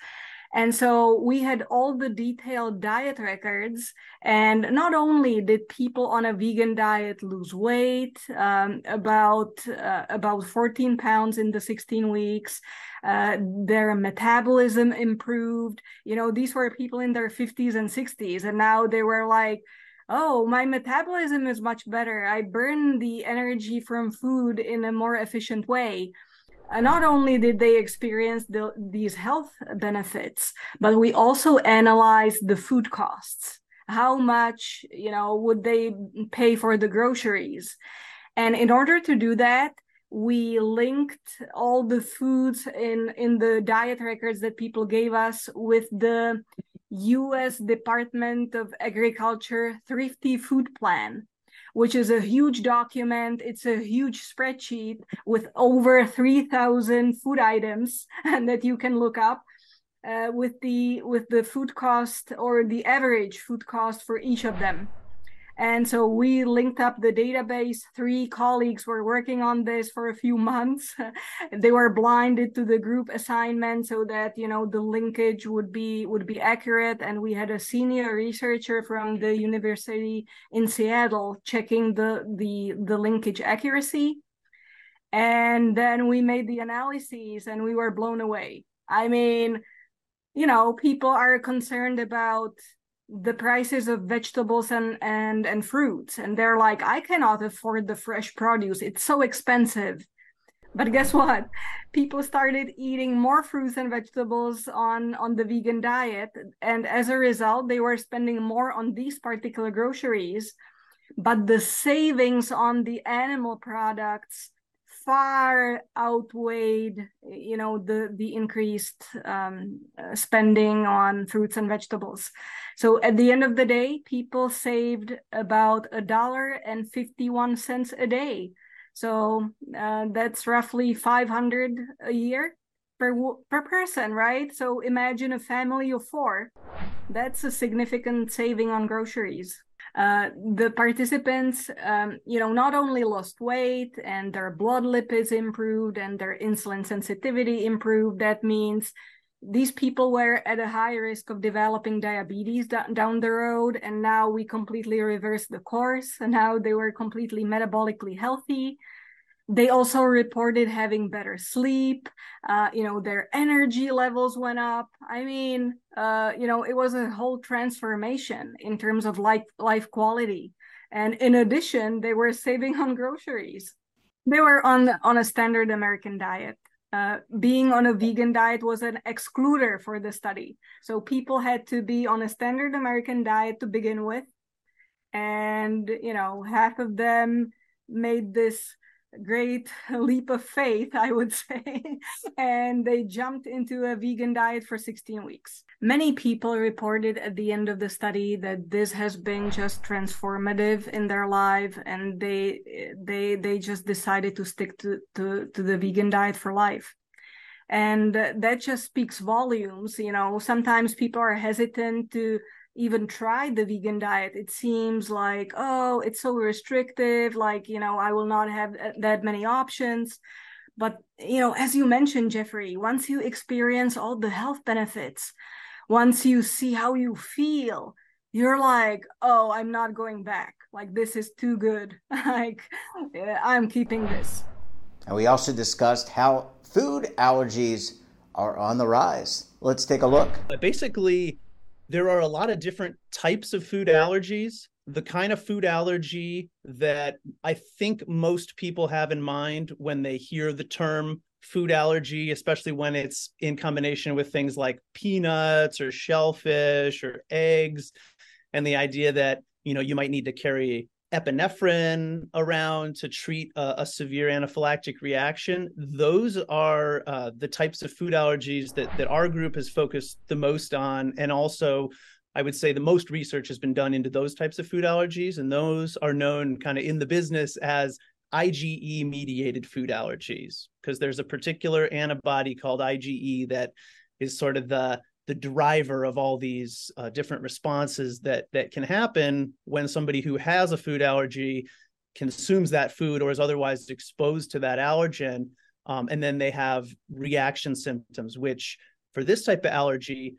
And 0.53 0.74
so 0.74 1.22
we 1.22 1.41
had 1.41 1.62
all 1.70 1.96
the 1.96 2.10
detailed 2.10 2.82
diet 2.82 3.20
records. 3.20 3.94
And 4.24 4.68
not 4.72 4.96
only 4.96 5.41
did 5.41 5.70
people 5.70 6.08
on 6.08 6.25
a 6.25 6.34
vegan 6.34 6.74
diet 6.74 7.22
lose 7.22 7.53
weight, 7.53 8.20
um, 8.36 8.82
about 8.86 9.60
uh, 9.68 10.06
about 10.10 10.46
14 10.46 10.98
pounds 10.98 11.38
in 11.38 11.51
the 11.51 11.62
16 11.62 12.10
weeks, 12.10 12.62
uh, 13.03 13.38
their 13.65 13.94
metabolism 13.94 14.91
improved. 14.91 15.82
You 16.03 16.15
know, 16.15 16.32
these 16.32 16.56
were 16.56 16.72
people 16.72 17.00
in 17.00 17.13
their 17.13 17.29
50s 17.29 17.75
and 17.75 17.88
60s, 17.88 18.44
and 18.44 18.58
now 18.58 18.88
they 18.88 19.03
were 19.03 19.27
like, 19.27 19.62
oh, 20.10 20.48
my 20.48 20.65
metabolism 20.65 21.46
is 21.46 21.62
much 21.62 21.89
better. 21.89 22.25
I 22.25 22.41
burn 22.41 22.98
the 22.98 23.24
energy 23.24 23.79
from 23.79 24.12
food 24.12 24.60
in 24.60 24.84
a 24.84 24.91
more 24.91 25.15
efficient 25.15 25.68
way. 25.68 26.12
And 26.71 26.83
not 26.83 27.03
only 27.03 27.38
did 27.38 27.59
they 27.59 27.77
experience 27.77 28.45
the, 28.47 28.73
these 28.77 29.15
health 29.15 29.51
benefits, 29.75 30.53
but 30.79 30.97
we 30.97 31.13
also 31.13 31.57
analyzed 31.59 32.47
the 32.47 32.55
food 32.55 32.91
costs. 32.91 33.59
How 33.88 34.17
much, 34.17 34.85
you 34.91 35.09
know, 35.09 35.35
would 35.35 35.63
they 35.63 35.91
pay 36.31 36.55
for 36.55 36.77
the 36.77 36.88
groceries? 36.88 37.75
And 38.35 38.55
in 38.55 38.69
order 38.69 38.99
to 38.99 39.15
do 39.15 39.35
that, 39.35 39.73
we 40.11 40.59
linked 40.59 41.29
all 41.53 41.83
the 41.83 42.01
foods 42.01 42.67
in 42.67 43.13
in 43.15 43.38
the 43.38 43.61
diet 43.61 43.99
records 43.99 44.39
that 44.41 44.57
people 44.57 44.85
gave 44.85 45.13
us 45.13 45.49
with 45.53 45.88
the 45.91 46.41
US 46.89 47.57
Department 47.59 48.55
of 48.55 48.73
Agriculture 48.79 49.79
thrifty 49.88 50.38
food 50.38 50.73
plan 50.79 51.27
which 51.79 51.95
is 51.95 52.09
a 52.09 52.19
huge 52.19 52.62
document. 52.62 53.41
It's 53.41 53.65
a 53.65 53.77
huge 53.77 54.17
spreadsheet 54.29 55.00
with 55.25 55.48
over 55.55 56.05
3,000 56.05 57.21
food 57.21 57.39
items 57.39 58.05
that 58.25 58.65
you 58.65 58.75
can 58.75 59.00
look 59.00 59.17
up 59.17 59.43
uh, 60.05 60.29
with 60.33 60.59
the 60.59 61.01
with 61.03 61.25
the 61.29 61.41
food 61.41 61.74
cost 61.75 62.33
or 62.38 62.65
the 62.65 62.83
average 62.83 63.38
food 63.39 63.65
cost 63.65 64.03
for 64.03 64.19
each 64.19 64.43
of 64.43 64.59
them. 64.59 64.89
And 65.60 65.86
so 65.86 66.08
we 66.08 66.46
linked 66.46 66.80
up 66.80 67.01
the 67.01 67.12
database. 67.12 67.80
Three 67.94 68.30
colleagues 68.30 68.88
were 68.88 69.04
working 69.04 69.42
on 69.42 69.66
this 69.66 69.92
for 69.92 70.08
a 70.08 70.16
few 70.16 70.38
months. 70.51 70.96
they 71.51 71.74
were 71.74 71.94
blinded 71.94 72.56
to 72.56 72.63
the 72.63 72.78
group 72.80 73.10
assignment 73.10 73.86
so 73.86 74.06
that 74.08 74.38
you 74.38 74.48
know 74.48 74.66
the 74.66 74.80
linkage 74.80 75.46
would 75.46 75.74
be 75.74 76.06
would 76.06 76.25
be 76.25 76.39
accurate. 76.39 77.01
And 77.01 77.22
we 77.22 77.34
had 77.34 77.51
a 77.51 77.60
senior 77.60 78.16
researcher 78.16 78.84
from 78.84 79.20
the 79.20 79.36
university 79.36 80.25
in 80.54 80.66
Seattle 80.66 81.36
checking 81.44 81.94
the 81.94 82.24
the 82.38 82.74
the 82.82 82.98
linkage 82.98 83.42
accuracy. 83.42 84.22
And 85.12 85.75
then 85.75 86.08
we 86.08 86.22
made 86.22 86.48
the 86.48 86.60
analyses 86.60 87.48
and 87.48 87.63
we 87.63 87.75
were 87.75 87.92
blown 87.92 88.22
away. 88.22 88.63
I 88.88 89.10
mean, 89.10 89.62
you 90.36 90.48
know, 90.48 90.72
people 90.72 91.10
are 91.10 91.38
concerned 91.39 92.00
about 92.00 92.54
the 93.10 93.34
prices 93.34 93.88
of 93.88 94.01
vegetables 94.01 94.72
and 94.72 94.98
and 95.01 95.46
and 95.46 95.66
fruits. 95.66 96.20
And 96.20 96.38
they're 96.38 96.58
like 96.58 96.84
i 96.84 97.00
cannot 97.01 97.44
afford 97.44 97.88
the 97.88 97.96
fresh 97.96 98.36
produce. 98.36 98.82
It's 98.82 99.04
so 99.04 99.22
expensive. 99.22 100.06
But 100.75 100.92
guess 100.92 101.13
what? 101.13 101.50
People 101.92 102.22
started 102.22 102.74
eating 102.78 103.20
more 103.20 103.42
fruits 103.42 103.78
and 103.78 103.89
vegetables 103.89 104.68
on 104.68 105.16
on 105.16 105.36
the 105.36 105.44
vegan 105.44 105.82
diet. 105.82 106.30
And 106.62 106.86
as 106.88 107.10
a 107.10 107.18
result 107.18 107.68
they 107.68 107.80
were 107.80 107.98
spending 107.98 108.42
more 108.42 108.72
on 108.72 108.94
these 108.94 109.20
particular 109.20 109.72
groceries. 109.72 110.54
But 111.18 111.48
the 111.48 111.60
savings 111.60 112.51
on 112.51 112.84
the 112.84 113.04
animal 113.06 113.58
products 113.58 114.51
far 115.06 115.84
outweighed 115.98 117.08
you 117.32 117.58
know 117.58 117.77
the 117.77 118.10
the 118.15 118.36
increased 118.36 119.03
um, 119.25 119.79
uh, 119.98 120.15
spending 120.15 120.86
on 120.86 121.27
fruits 121.27 121.58
and 121.58 121.68
vegetables. 121.68 122.32
So 122.77 123.01
at 123.01 123.18
the 123.18 123.32
end 123.32 123.44
of 123.44 123.56
the 123.56 123.65
day 123.65 124.01
people 124.06 124.50
saved 124.50 125.18
about 125.32 125.88
a 125.91 126.01
dollar 126.01 126.51
and 126.51 126.91
51 126.91 127.58
cents 127.58 127.94
a 127.98 128.08
day. 128.08 128.51
So 128.94 129.50
uh, 129.77 130.06
that's 130.12 130.48
roughly 130.48 130.94
500 130.94 131.72
a 132.06 132.12
year 132.12 132.56
per 133.00 133.13
per 133.50 133.62
person 133.62 134.13
right? 134.13 134.53
So 134.53 134.79
imagine 134.82 135.34
a 135.34 135.39
family 135.39 135.91
of 135.91 136.08
four. 136.08 136.51
That's 137.10 137.44
a 137.44 137.51
significant 137.51 138.32
saving 138.32 138.70
on 138.70 138.88
groceries 138.88 139.58
uh, 139.96 140.29
the 140.55 140.72
participants, 140.72 141.69
um, 141.84 142.19
you 142.25 142.39
know, 142.39 142.53
not 142.53 142.74
only 142.75 143.03
lost 143.03 143.41
weight 143.41 143.98
and 144.03 144.34
their 144.34 144.51
blood 144.51 144.84
lipids 144.84 145.31
improved 145.31 145.98
and 145.98 146.19
their 146.19 146.38
insulin 146.39 146.86
sensitivity 146.86 147.65
improved. 147.65 148.19
That 148.19 148.43
means 148.43 148.93
these 149.41 149.72
people 149.72 150.12
were 150.12 150.41
at 150.48 150.60
a 150.60 150.67
high 150.67 150.96
risk 150.96 151.29
of 151.29 151.41
developing 151.41 152.00
diabetes 152.00 152.67
d- 152.67 152.77
down 152.93 153.19
the 153.19 153.31
road, 153.31 153.79
and 153.81 154.01
now 154.01 154.29
we 154.29 154.43
completely 154.43 155.00
reversed 155.01 155.50
the 155.50 155.60
course. 155.60 156.15
And 156.19 156.31
now 156.41 156.60
they 156.60 156.74
were 156.74 156.91
completely 156.91 157.43
metabolically 157.43 158.17
healthy 158.19 158.77
they 159.51 159.70
also 159.70 160.03
reported 160.03 160.68
having 160.68 161.10
better 161.10 161.38
sleep 161.38 162.08
uh, 162.48 162.70
you 162.74 162.84
know 162.84 163.01
their 163.01 163.27
energy 163.34 163.91
levels 163.91 164.38
went 164.38 164.60
up. 164.60 164.88
I 165.08 165.25
mean 165.25 165.74
uh, 165.98 166.32
you 166.38 166.48
know 166.48 166.63
it 166.63 166.75
was 166.75 166.94
a 166.94 167.10
whole 167.10 167.39
transformation 167.39 168.53
in 168.60 168.77
terms 168.77 169.06
of 169.06 169.20
life 169.20 169.44
life 169.58 169.91
quality. 169.91 170.53
And 170.91 171.15
in 171.15 171.36
addition 171.36 172.01
they 172.01 172.13
were 172.13 172.32
saving 172.32 172.75
on 172.75 172.96
groceries. 172.96 173.75
They 174.25 174.39
were 174.39 174.65
on 174.65 174.89
on 175.03 175.18
a 175.18 175.24
standard 175.24 175.72
american 175.72 176.18
diet. 176.18 176.58
Uh, 176.91 177.18
being 177.39 177.72
on 177.72 177.86
a 177.86 177.94
vegan 177.94 178.34
diet 178.34 178.63
was 178.63 178.82
an 178.82 179.00
excluder 179.06 179.82
for 179.82 180.00
the 180.00 180.12
study. 180.12 180.58
So 180.82 181.00
people 181.00 181.39
had 181.39 181.68
to 181.68 181.82
be 181.82 182.08
on 182.08 182.22
a 182.22 182.29
standard 182.29 182.74
american 182.74 183.24
diet 183.24 183.60
to 183.60 183.68
begin 183.68 184.06
with. 184.06 184.24
And 185.12 185.89
you 186.01 186.13
know 186.13 186.44
half 186.44 186.79
of 186.79 186.96
them 186.96 187.50
made 187.89 188.34
this 188.34 188.75
great 189.24 189.70
leap 189.92 190.30
of 190.30 190.44
faith, 190.44 190.96
I 190.96 191.12
would 191.12 191.34
say, 191.48 191.84
and 192.38 192.86
they 192.86 193.04
jumped 193.04 193.48
into 193.48 193.86
a 193.86 193.96
vegan 193.96 194.34
diet 194.34 194.63
for 194.63 194.78
16 194.78 195.25
weeks. 195.25 195.63
Many 195.82 196.13
people 196.13 196.58
reported 196.58 197.18
at 197.18 197.36
the 197.36 197.51
end 197.51 197.70
of 197.70 197.80
the 197.80 197.89
study 197.89 198.36
that 198.38 198.70
this 198.70 198.92
has 198.92 199.16
been 199.16 199.50
just 199.50 199.84
transformative 199.84 200.88
in 200.89 201.08
their 201.08 201.28
life, 201.28 201.78
and 201.86 202.20
they 202.20 202.62
they 202.98 203.36
they 203.36 203.60
just 203.60 203.86
decided 203.86 204.36
to 204.36 204.46
stick 204.46 204.78
to 204.80 205.00
to, 205.16 205.48
to 205.54 205.63
the 205.63 205.78
vegan 205.78 206.10
diet 206.10 206.36
for 206.36 206.54
life. 206.54 206.96
And 207.70 208.16
that 208.16 208.62
just 208.62 208.86
speaks 208.86 209.20
volumes. 209.20 210.00
You 210.00 210.12
know, 210.12 210.39
sometimes 210.39 210.96
people 210.96 211.22
are 211.22 211.36
hesitant 211.36 212.12
to 212.12 212.39
even 212.75 213.07
tried 213.07 213.55
the 213.55 213.65
vegan 213.65 213.99
diet 213.99 214.33
it 214.35 214.51
seems 214.51 215.09
like 215.09 215.51
oh 215.57 215.99
it's 216.01 216.21
so 216.21 216.33
restrictive 216.33 217.35
like 217.35 217.67
you 217.67 217.79
know 217.79 217.97
i 217.97 218.11
will 218.11 218.25
not 218.25 218.49
have 218.49 218.73
uh, 218.75 218.91
that 218.99 219.23
many 219.23 219.45
options. 219.45 220.19
But 220.77 220.95
you 221.19 221.41
know 221.41 221.53
as 221.53 221.75
you 221.75 221.85
mentioned 221.85 222.31
jeffrey 222.31 222.77
once 222.77 223.09
you 223.09 223.19
experience 223.19 223.97
all 223.97 224.15
the 224.17 224.29
health 224.29 224.63
benefits 224.63 225.33
once 225.89 226.25
you 226.25 226.41
see 226.41 226.71
how 226.73 226.93
you 226.93 227.15
feel 227.15 227.95
you're 228.31 228.59
like 228.59 229.05
oh 229.21 229.51
i'm 229.51 229.71
not 229.71 229.93
going 229.93 230.23
back. 230.23 230.55
Like 230.71 230.93
this 230.93 231.15
is 231.15 231.31
too 231.38 231.57
good. 231.57 231.95
Like 232.11 232.61
eh, 233.13 233.35
i'm 233.43 233.67
keeping 233.67 234.05
this. 234.05 234.43
And 235.05 235.15
we 235.15 235.27
also 235.27 235.51
discussed 235.51 236.07
how 236.07 236.51
food 236.63 237.11
allergies 237.17 237.97
are 238.35 238.55
on 238.57 238.77
the 238.77 238.88
rise. 238.88 239.49
Let's 239.59 239.83
take 239.83 240.03
a 240.03 240.07
look. 240.07 240.29
Basically 240.61 241.39
there 241.89 242.10
are 242.10 242.19
a 242.19 242.27
lot 242.27 242.50
of 242.50 242.60
different 242.60 242.96
types 243.12 243.53
of 243.53 243.65
food 243.65 243.88
allergies. 243.88 244.67
The 244.88 245.01
kind 245.01 245.34
of 245.34 245.43
food 245.43 245.65
allergy 245.65 246.50
that 246.63 247.17
I 247.43 247.55
think 247.55 248.08
most 248.08 248.55
people 248.55 248.88
have 248.88 249.12
in 249.12 249.22
mind 249.22 249.72
when 249.77 250.01
they 250.01 250.17
hear 250.17 250.53
the 250.53 250.63
term 250.63 251.22
food 251.41 251.72
allergy, 251.72 252.31
especially 252.31 252.72
when 252.72 252.96
it's 252.96 253.31
in 253.39 253.55
combination 253.55 254.15
with 254.15 254.31
things 254.31 254.55
like 254.55 254.79
peanuts 254.93 255.81
or 255.81 255.91
shellfish 255.91 257.03
or 257.03 257.24
eggs, 257.29 257.91
and 258.53 258.65
the 258.65 258.75
idea 258.75 259.12
that 259.12 259.39
you 259.63 259.74
know 259.74 259.81
you 259.81 259.96
might 259.96 260.12
need 260.12 260.25
to 260.25 260.31
carry 260.31 260.89
epinephrine 261.12 262.28
around 262.36 262.96
to 262.98 263.10
treat 263.10 263.51
a, 263.56 263.86
severe 263.86 264.30
anaphylactic 264.30 265.01
reaction. 265.01 265.70
Those 265.75 266.38
are 266.38 267.04
uh, 267.08 267.32
the 267.38 267.48
types 267.48 267.82
of 267.82 267.92
food 267.92 268.13
allergies 268.13 268.74
that 268.75 268.96
that 268.98 269.08
our 269.08 269.28
group 269.28 269.56
has 269.56 269.70
focused 269.70 270.20
the 270.28 270.36
most 270.36 270.74
on, 270.74 271.13
and 271.18 271.32
also. 271.32 271.89
I 272.36 272.44
would 272.44 272.56
say 272.56 272.72
the 272.72 272.80
most 272.80 273.10
research 273.10 273.48
has 273.48 273.58
been 273.58 273.74
done 273.74 273.96
into 273.96 274.12
those 274.12 274.36
types 274.36 274.60
of 274.60 274.68
food 274.68 274.84
allergies, 274.84 275.39
and 275.39 275.51
those 275.51 275.98
are 275.98 276.13
known 276.13 276.58
kind 276.60 276.78
of 276.78 276.84
in 276.86 277.00
the 277.00 277.06
business 277.08 277.58
as 277.58 277.98
IgE 278.32 279.04
mediated 279.10 279.66
food 279.66 279.89
allergies, 279.89 280.68
because 280.80 281.00
there's 281.00 281.18
a 281.18 281.24
particular 281.24 281.92
antibody 281.92 282.54
called 282.54 282.82
IgE 282.82 283.50
that 283.50 283.72
is 284.20 284.38
sort 284.38 284.58
of 284.58 284.70
the 284.70 285.01
the 285.29 285.36
driver 285.36 286.05
of 286.05 286.17
all 286.17 286.39
these 286.39 286.91
uh, 286.98 287.12
different 287.12 287.43
responses 287.43 288.19
that 288.21 288.45
that 288.51 288.71
can 288.71 288.81
happen 288.81 289.53
when 289.65 289.88
somebody 289.88 290.21
who 290.21 290.38
has 290.38 290.71
a 290.71 290.77
food 290.77 291.03
allergy 291.03 291.67
consumes 292.15 292.71
that 292.71 292.91
food 292.91 293.21
or 293.21 293.29
is 293.29 293.39
otherwise 293.39 293.89
exposed 293.89 294.50
to 294.50 294.59
that 294.59 294.79
allergen 294.79 295.50
um, 295.86 296.07
and 296.09 296.21
then 296.21 296.39
they 296.39 296.50
have 296.50 296.88
reaction 297.12 297.75
symptoms 297.75 298.39
which 298.39 298.79
for 299.13 299.24
this 299.24 299.43
type 299.43 299.59
of 299.65 299.71
allergy 299.71 300.33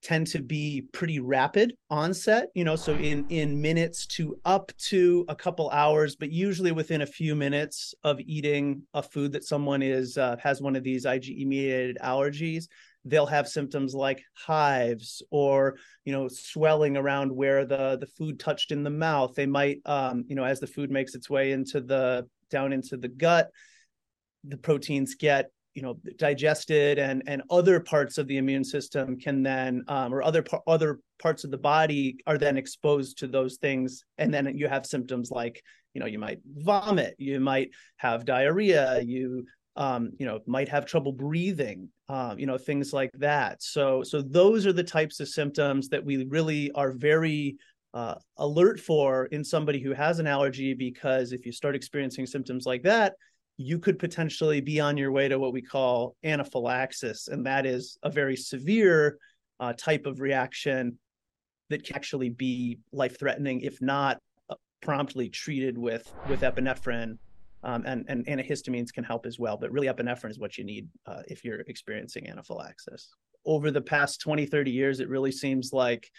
tend 0.00 0.28
to 0.28 0.40
be 0.40 0.84
pretty 0.92 1.18
rapid 1.18 1.74
onset 1.90 2.46
you 2.54 2.62
know 2.62 2.76
so 2.76 2.94
in 2.94 3.26
in 3.28 3.60
minutes 3.60 4.06
to 4.06 4.38
up 4.44 4.70
to 4.78 5.24
a 5.28 5.34
couple 5.34 5.68
hours 5.70 6.14
but 6.14 6.30
usually 6.30 6.70
within 6.70 7.02
a 7.02 7.06
few 7.20 7.34
minutes 7.34 7.96
of 8.04 8.20
eating 8.20 8.80
a 8.94 9.02
food 9.02 9.32
that 9.32 9.42
someone 9.42 9.82
is 9.82 10.16
uh, 10.16 10.36
has 10.40 10.62
one 10.62 10.76
of 10.76 10.84
these 10.84 11.04
IgE 11.04 11.44
mediated 11.44 11.98
allergies 12.00 12.66
they'll 13.06 13.26
have 13.26 13.48
symptoms 13.48 13.94
like 13.94 14.22
hives 14.34 15.22
or 15.30 15.76
you 16.04 16.12
know 16.12 16.28
swelling 16.28 16.96
around 16.96 17.34
where 17.34 17.64
the 17.64 17.96
the 17.98 18.06
food 18.06 18.38
touched 18.38 18.72
in 18.72 18.82
the 18.82 18.90
mouth. 18.90 19.34
They 19.34 19.46
might 19.46 19.80
um, 19.86 20.24
you 20.28 20.36
know 20.36 20.44
as 20.44 20.60
the 20.60 20.66
food 20.66 20.90
makes 20.90 21.14
its 21.14 21.30
way 21.30 21.52
into 21.52 21.80
the 21.80 22.26
down 22.50 22.72
into 22.72 22.96
the 22.96 23.08
gut 23.08 23.50
the 24.44 24.56
proteins 24.56 25.16
get 25.16 25.50
you 25.74 25.82
know 25.82 25.98
digested 26.16 26.98
and 26.98 27.22
and 27.26 27.42
other 27.50 27.80
parts 27.80 28.18
of 28.18 28.26
the 28.26 28.38
immune 28.38 28.64
system 28.64 29.18
can 29.18 29.42
then 29.42 29.84
um, 29.88 30.12
or 30.12 30.22
other 30.22 30.44
other 30.66 31.00
parts 31.18 31.44
of 31.44 31.50
the 31.50 31.58
body 31.58 32.18
are 32.26 32.38
then 32.38 32.56
exposed 32.56 33.18
to 33.18 33.26
those 33.26 33.56
things. 33.56 34.04
And 34.18 34.32
then 34.32 34.56
you 34.56 34.68
have 34.68 34.86
symptoms 34.86 35.30
like 35.30 35.62
you 35.94 36.00
know 36.00 36.06
you 36.06 36.18
might 36.18 36.40
vomit 36.46 37.14
you 37.18 37.40
might 37.40 37.70
have 37.96 38.24
diarrhea 38.24 39.00
you 39.00 39.46
um, 39.76 40.10
you 40.18 40.26
know, 40.26 40.40
might 40.46 40.68
have 40.68 40.86
trouble 40.86 41.12
breathing, 41.12 41.88
uh, 42.08 42.34
you 42.38 42.46
know, 42.46 42.56
things 42.58 42.92
like 42.92 43.10
that. 43.18 43.62
So, 43.62 44.02
so 44.02 44.22
those 44.22 44.66
are 44.66 44.72
the 44.72 44.82
types 44.82 45.20
of 45.20 45.28
symptoms 45.28 45.88
that 45.90 46.04
we 46.04 46.24
really 46.24 46.70
are 46.72 46.92
very 46.92 47.56
uh, 47.92 48.14
alert 48.38 48.80
for 48.80 49.26
in 49.26 49.44
somebody 49.44 49.80
who 49.80 49.92
has 49.92 50.18
an 50.18 50.26
allergy 50.26 50.74
because 50.74 51.32
if 51.32 51.46
you 51.46 51.52
start 51.52 51.76
experiencing 51.76 52.26
symptoms 52.26 52.66
like 52.66 52.82
that, 52.82 53.14
you 53.58 53.78
could 53.78 53.98
potentially 53.98 54.60
be 54.60 54.80
on 54.80 54.96
your 54.96 55.12
way 55.12 55.28
to 55.28 55.38
what 55.38 55.52
we 55.52 55.62
call 55.62 56.14
anaphylaxis, 56.24 57.28
and 57.28 57.46
that 57.46 57.64
is 57.64 57.96
a 58.02 58.10
very 58.10 58.36
severe 58.36 59.16
uh, 59.60 59.72
type 59.72 60.04
of 60.04 60.20
reaction 60.20 60.98
that 61.70 61.84
can 61.84 61.96
actually 61.96 62.28
be 62.28 62.78
life 62.92 63.18
threatening 63.18 63.62
if 63.62 63.80
not 63.80 64.18
uh, 64.50 64.54
promptly 64.82 65.30
treated 65.30 65.78
with 65.78 66.12
with 66.28 66.42
epinephrine 66.42 67.16
um, 67.66 67.82
and, 67.84 68.04
and 68.08 68.24
antihistamines 68.26 68.92
can 68.92 69.04
help 69.04 69.26
as 69.26 69.38
well 69.38 69.56
but 69.56 69.70
really 69.70 69.88
epinephrine 69.88 70.30
is 70.30 70.38
what 70.38 70.56
you 70.56 70.64
need 70.64 70.88
uh, 71.06 71.22
if 71.28 71.44
you're 71.44 71.60
experiencing 71.60 72.28
anaphylaxis. 72.28 73.10
Over 73.44 73.70
the 73.70 73.82
past 73.82 74.20
20 74.20 74.46
30 74.46 74.70
years 74.70 75.00
it 75.00 75.08
really 75.08 75.32
seems 75.32 75.72
like 75.72 76.10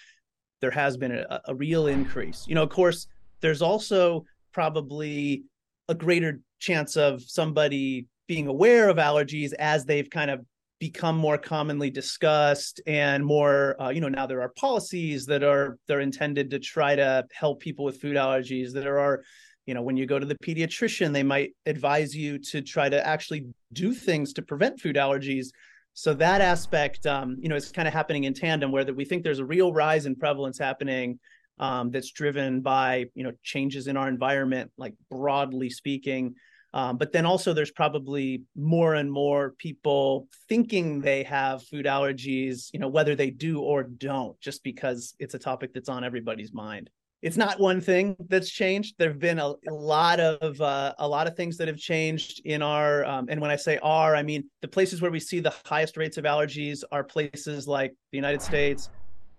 there 0.62 0.72
has 0.72 0.98
been 0.98 1.12
a, 1.12 1.42
a 1.48 1.56
real 1.56 1.88
increase. 1.88 2.46
You 2.48 2.56
know 2.56 2.64
of 2.64 2.70
course 2.70 3.08
there's 3.42 3.62
also 3.62 4.26
probably 4.54 5.44
a 5.88 5.96
greater 5.96 6.42
chance 6.60 6.98
of 6.98 7.22
somebody 7.22 8.08
being 8.28 8.48
aware 8.48 8.90
of 8.90 8.98
allergies 8.98 9.54
as 9.54 9.86
they've 9.86 10.10
kind 10.10 10.30
of 10.30 10.46
become 10.80 11.18
more 11.18 11.38
commonly 11.38 11.90
discussed 11.90 12.82
and 12.86 13.26
more 13.26 13.82
uh, 13.82 13.90
you 13.90 14.02
know 14.02 14.10
now 14.10 14.28
there 14.28 14.42
are 14.42 14.50
policies 14.50 15.26
that 15.26 15.44
are 15.44 15.78
they're 15.88 16.02
intended 16.02 16.52
to 16.52 16.60
try 16.60 16.96
to 16.96 17.26
help 17.34 17.60
people 17.60 17.84
with 17.84 18.00
food 18.00 18.16
allergies 18.16 18.72
there 18.72 19.00
are 19.00 19.24
you 19.68 19.74
know 19.74 19.82
when 19.84 19.98
you 19.98 20.08
go 20.08 20.18
to 20.18 20.26
the 20.26 20.36
pediatrician 20.36 21.14
they 21.14 21.24
might 21.24 21.52
advise 21.68 22.16
you 22.16 22.40
to 22.40 22.62
try 22.62 22.90
to 22.90 23.06
actually 23.06 23.46
do 23.74 23.94
things 23.94 24.34
to 24.34 24.42
prevent 24.42 24.80
food 24.80 24.96
allergies 24.96 25.48
so 25.94 26.14
that 26.14 26.42
aspect 26.42 27.06
um, 27.06 27.38
you 27.40 27.50
know 27.50 27.56
is 27.56 27.72
kind 27.72 27.88
of 27.88 27.94
happening 27.94 28.24
in 28.24 28.34
tandem 28.34 28.72
where 28.72 28.84
that 28.84 28.96
we 28.96 29.06
think 29.06 29.24
there's 29.24 29.40
a 29.40 29.46
real 29.46 29.72
rise 29.72 30.06
in 30.06 30.16
prevalence 30.16 30.58
happening 30.58 31.20
um, 31.60 31.92
that's 31.92 32.12
driven 32.12 32.62
by 32.62 33.06
you 33.14 33.24
know 33.24 33.32
changes 33.44 33.88
in 33.88 33.98
our 33.98 34.08
environment 34.08 34.72
like 34.78 34.94
broadly 35.12 35.70
speaking 35.70 36.34
um, 36.74 36.98
but 36.98 37.12
then 37.12 37.26
also, 37.26 37.54
there's 37.54 37.72
probably 37.72 38.44
more 38.56 38.94
and 38.94 39.12
more 39.12 39.56
people 39.58 40.28
thinking 40.50 41.00
they 41.02 41.24
have 41.24 41.64
food 41.64 41.86
allergies, 41.86 42.70
you 42.74 42.80
know, 42.80 42.90
whether 42.90 43.16
they 43.16 43.30
do 43.30 43.62
or 43.62 43.84
don't, 43.84 44.40
just 44.42 44.64
because 44.64 45.16
it's 45.18 45.34
a 45.34 45.40
topic 45.40 45.74
that's 45.74 45.90
on 45.90 46.04
everybody's 46.04 46.54
mind. 46.54 46.90
It's 47.22 47.38
not 47.38 47.60
one 47.60 47.82
thing 47.82 48.16
that's 48.30 48.50
changed. 48.50 48.96
There 49.00 49.10
have 49.10 49.20
been 49.20 49.40
a, 49.40 49.54
a 49.68 49.74
lot 49.74 50.20
of 50.20 50.62
uh, 50.62 50.94
a 51.00 51.08
lot 51.08 51.26
of 51.26 51.36
things 51.36 51.58
that 51.58 51.68
have 51.68 51.78
changed 51.78 52.42
in 52.46 52.62
our. 52.62 53.04
Um, 53.06 53.28
and 53.30 53.42
when 53.42 53.50
I 53.50 53.56
say 53.56 53.80
our, 53.82 54.16
I 54.16 54.22
mean 54.22 54.50
the 54.62 54.68
places 54.68 55.02
where 55.02 55.10
we 55.10 55.20
see 55.20 55.40
the 55.40 55.54
highest 55.66 55.98
rates 55.98 56.18
of 56.18 56.26
allergies 56.26 56.84
are 56.92 57.04
places 57.04 57.68
like 57.68 57.96
the 58.12 58.18
United 58.18 58.42
States, 58.42 58.90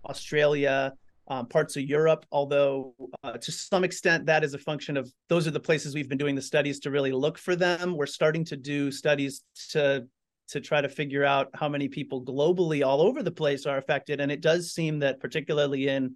Australia, 0.05 0.93
um, 1.29 1.45
parts 1.45 1.77
of 1.77 1.83
Europe, 1.83 2.25
although 2.31 2.95
uh, 3.23 3.37
to 3.37 3.51
some 3.51 3.83
extent 3.83 4.25
that 4.25 4.43
is 4.43 4.53
a 4.53 4.57
function 4.57 4.97
of 4.97 5.11
those 5.29 5.47
are 5.47 5.51
the 5.51 5.59
places 5.59 5.93
we've 5.93 6.09
been 6.09 6.17
doing 6.17 6.35
the 6.35 6.41
studies 6.41 6.79
to 6.81 6.91
really 6.91 7.11
look 7.11 7.37
for 7.37 7.55
them. 7.55 7.95
We're 7.95 8.07
starting 8.07 8.43
to 8.45 8.57
do 8.57 8.91
studies 8.91 9.43
to 9.69 10.05
to 10.49 10.59
try 10.59 10.81
to 10.81 10.89
figure 10.89 11.23
out 11.23 11.47
how 11.53 11.69
many 11.69 11.87
people 11.87 12.25
globally 12.25 12.83
all 12.83 13.01
over 13.01 13.21
the 13.21 13.31
place 13.31 13.65
are 13.67 13.77
affected, 13.77 14.19
and 14.19 14.31
it 14.31 14.41
does 14.41 14.73
seem 14.73 14.99
that 14.99 15.19
particularly 15.19 15.87
in 15.87 16.15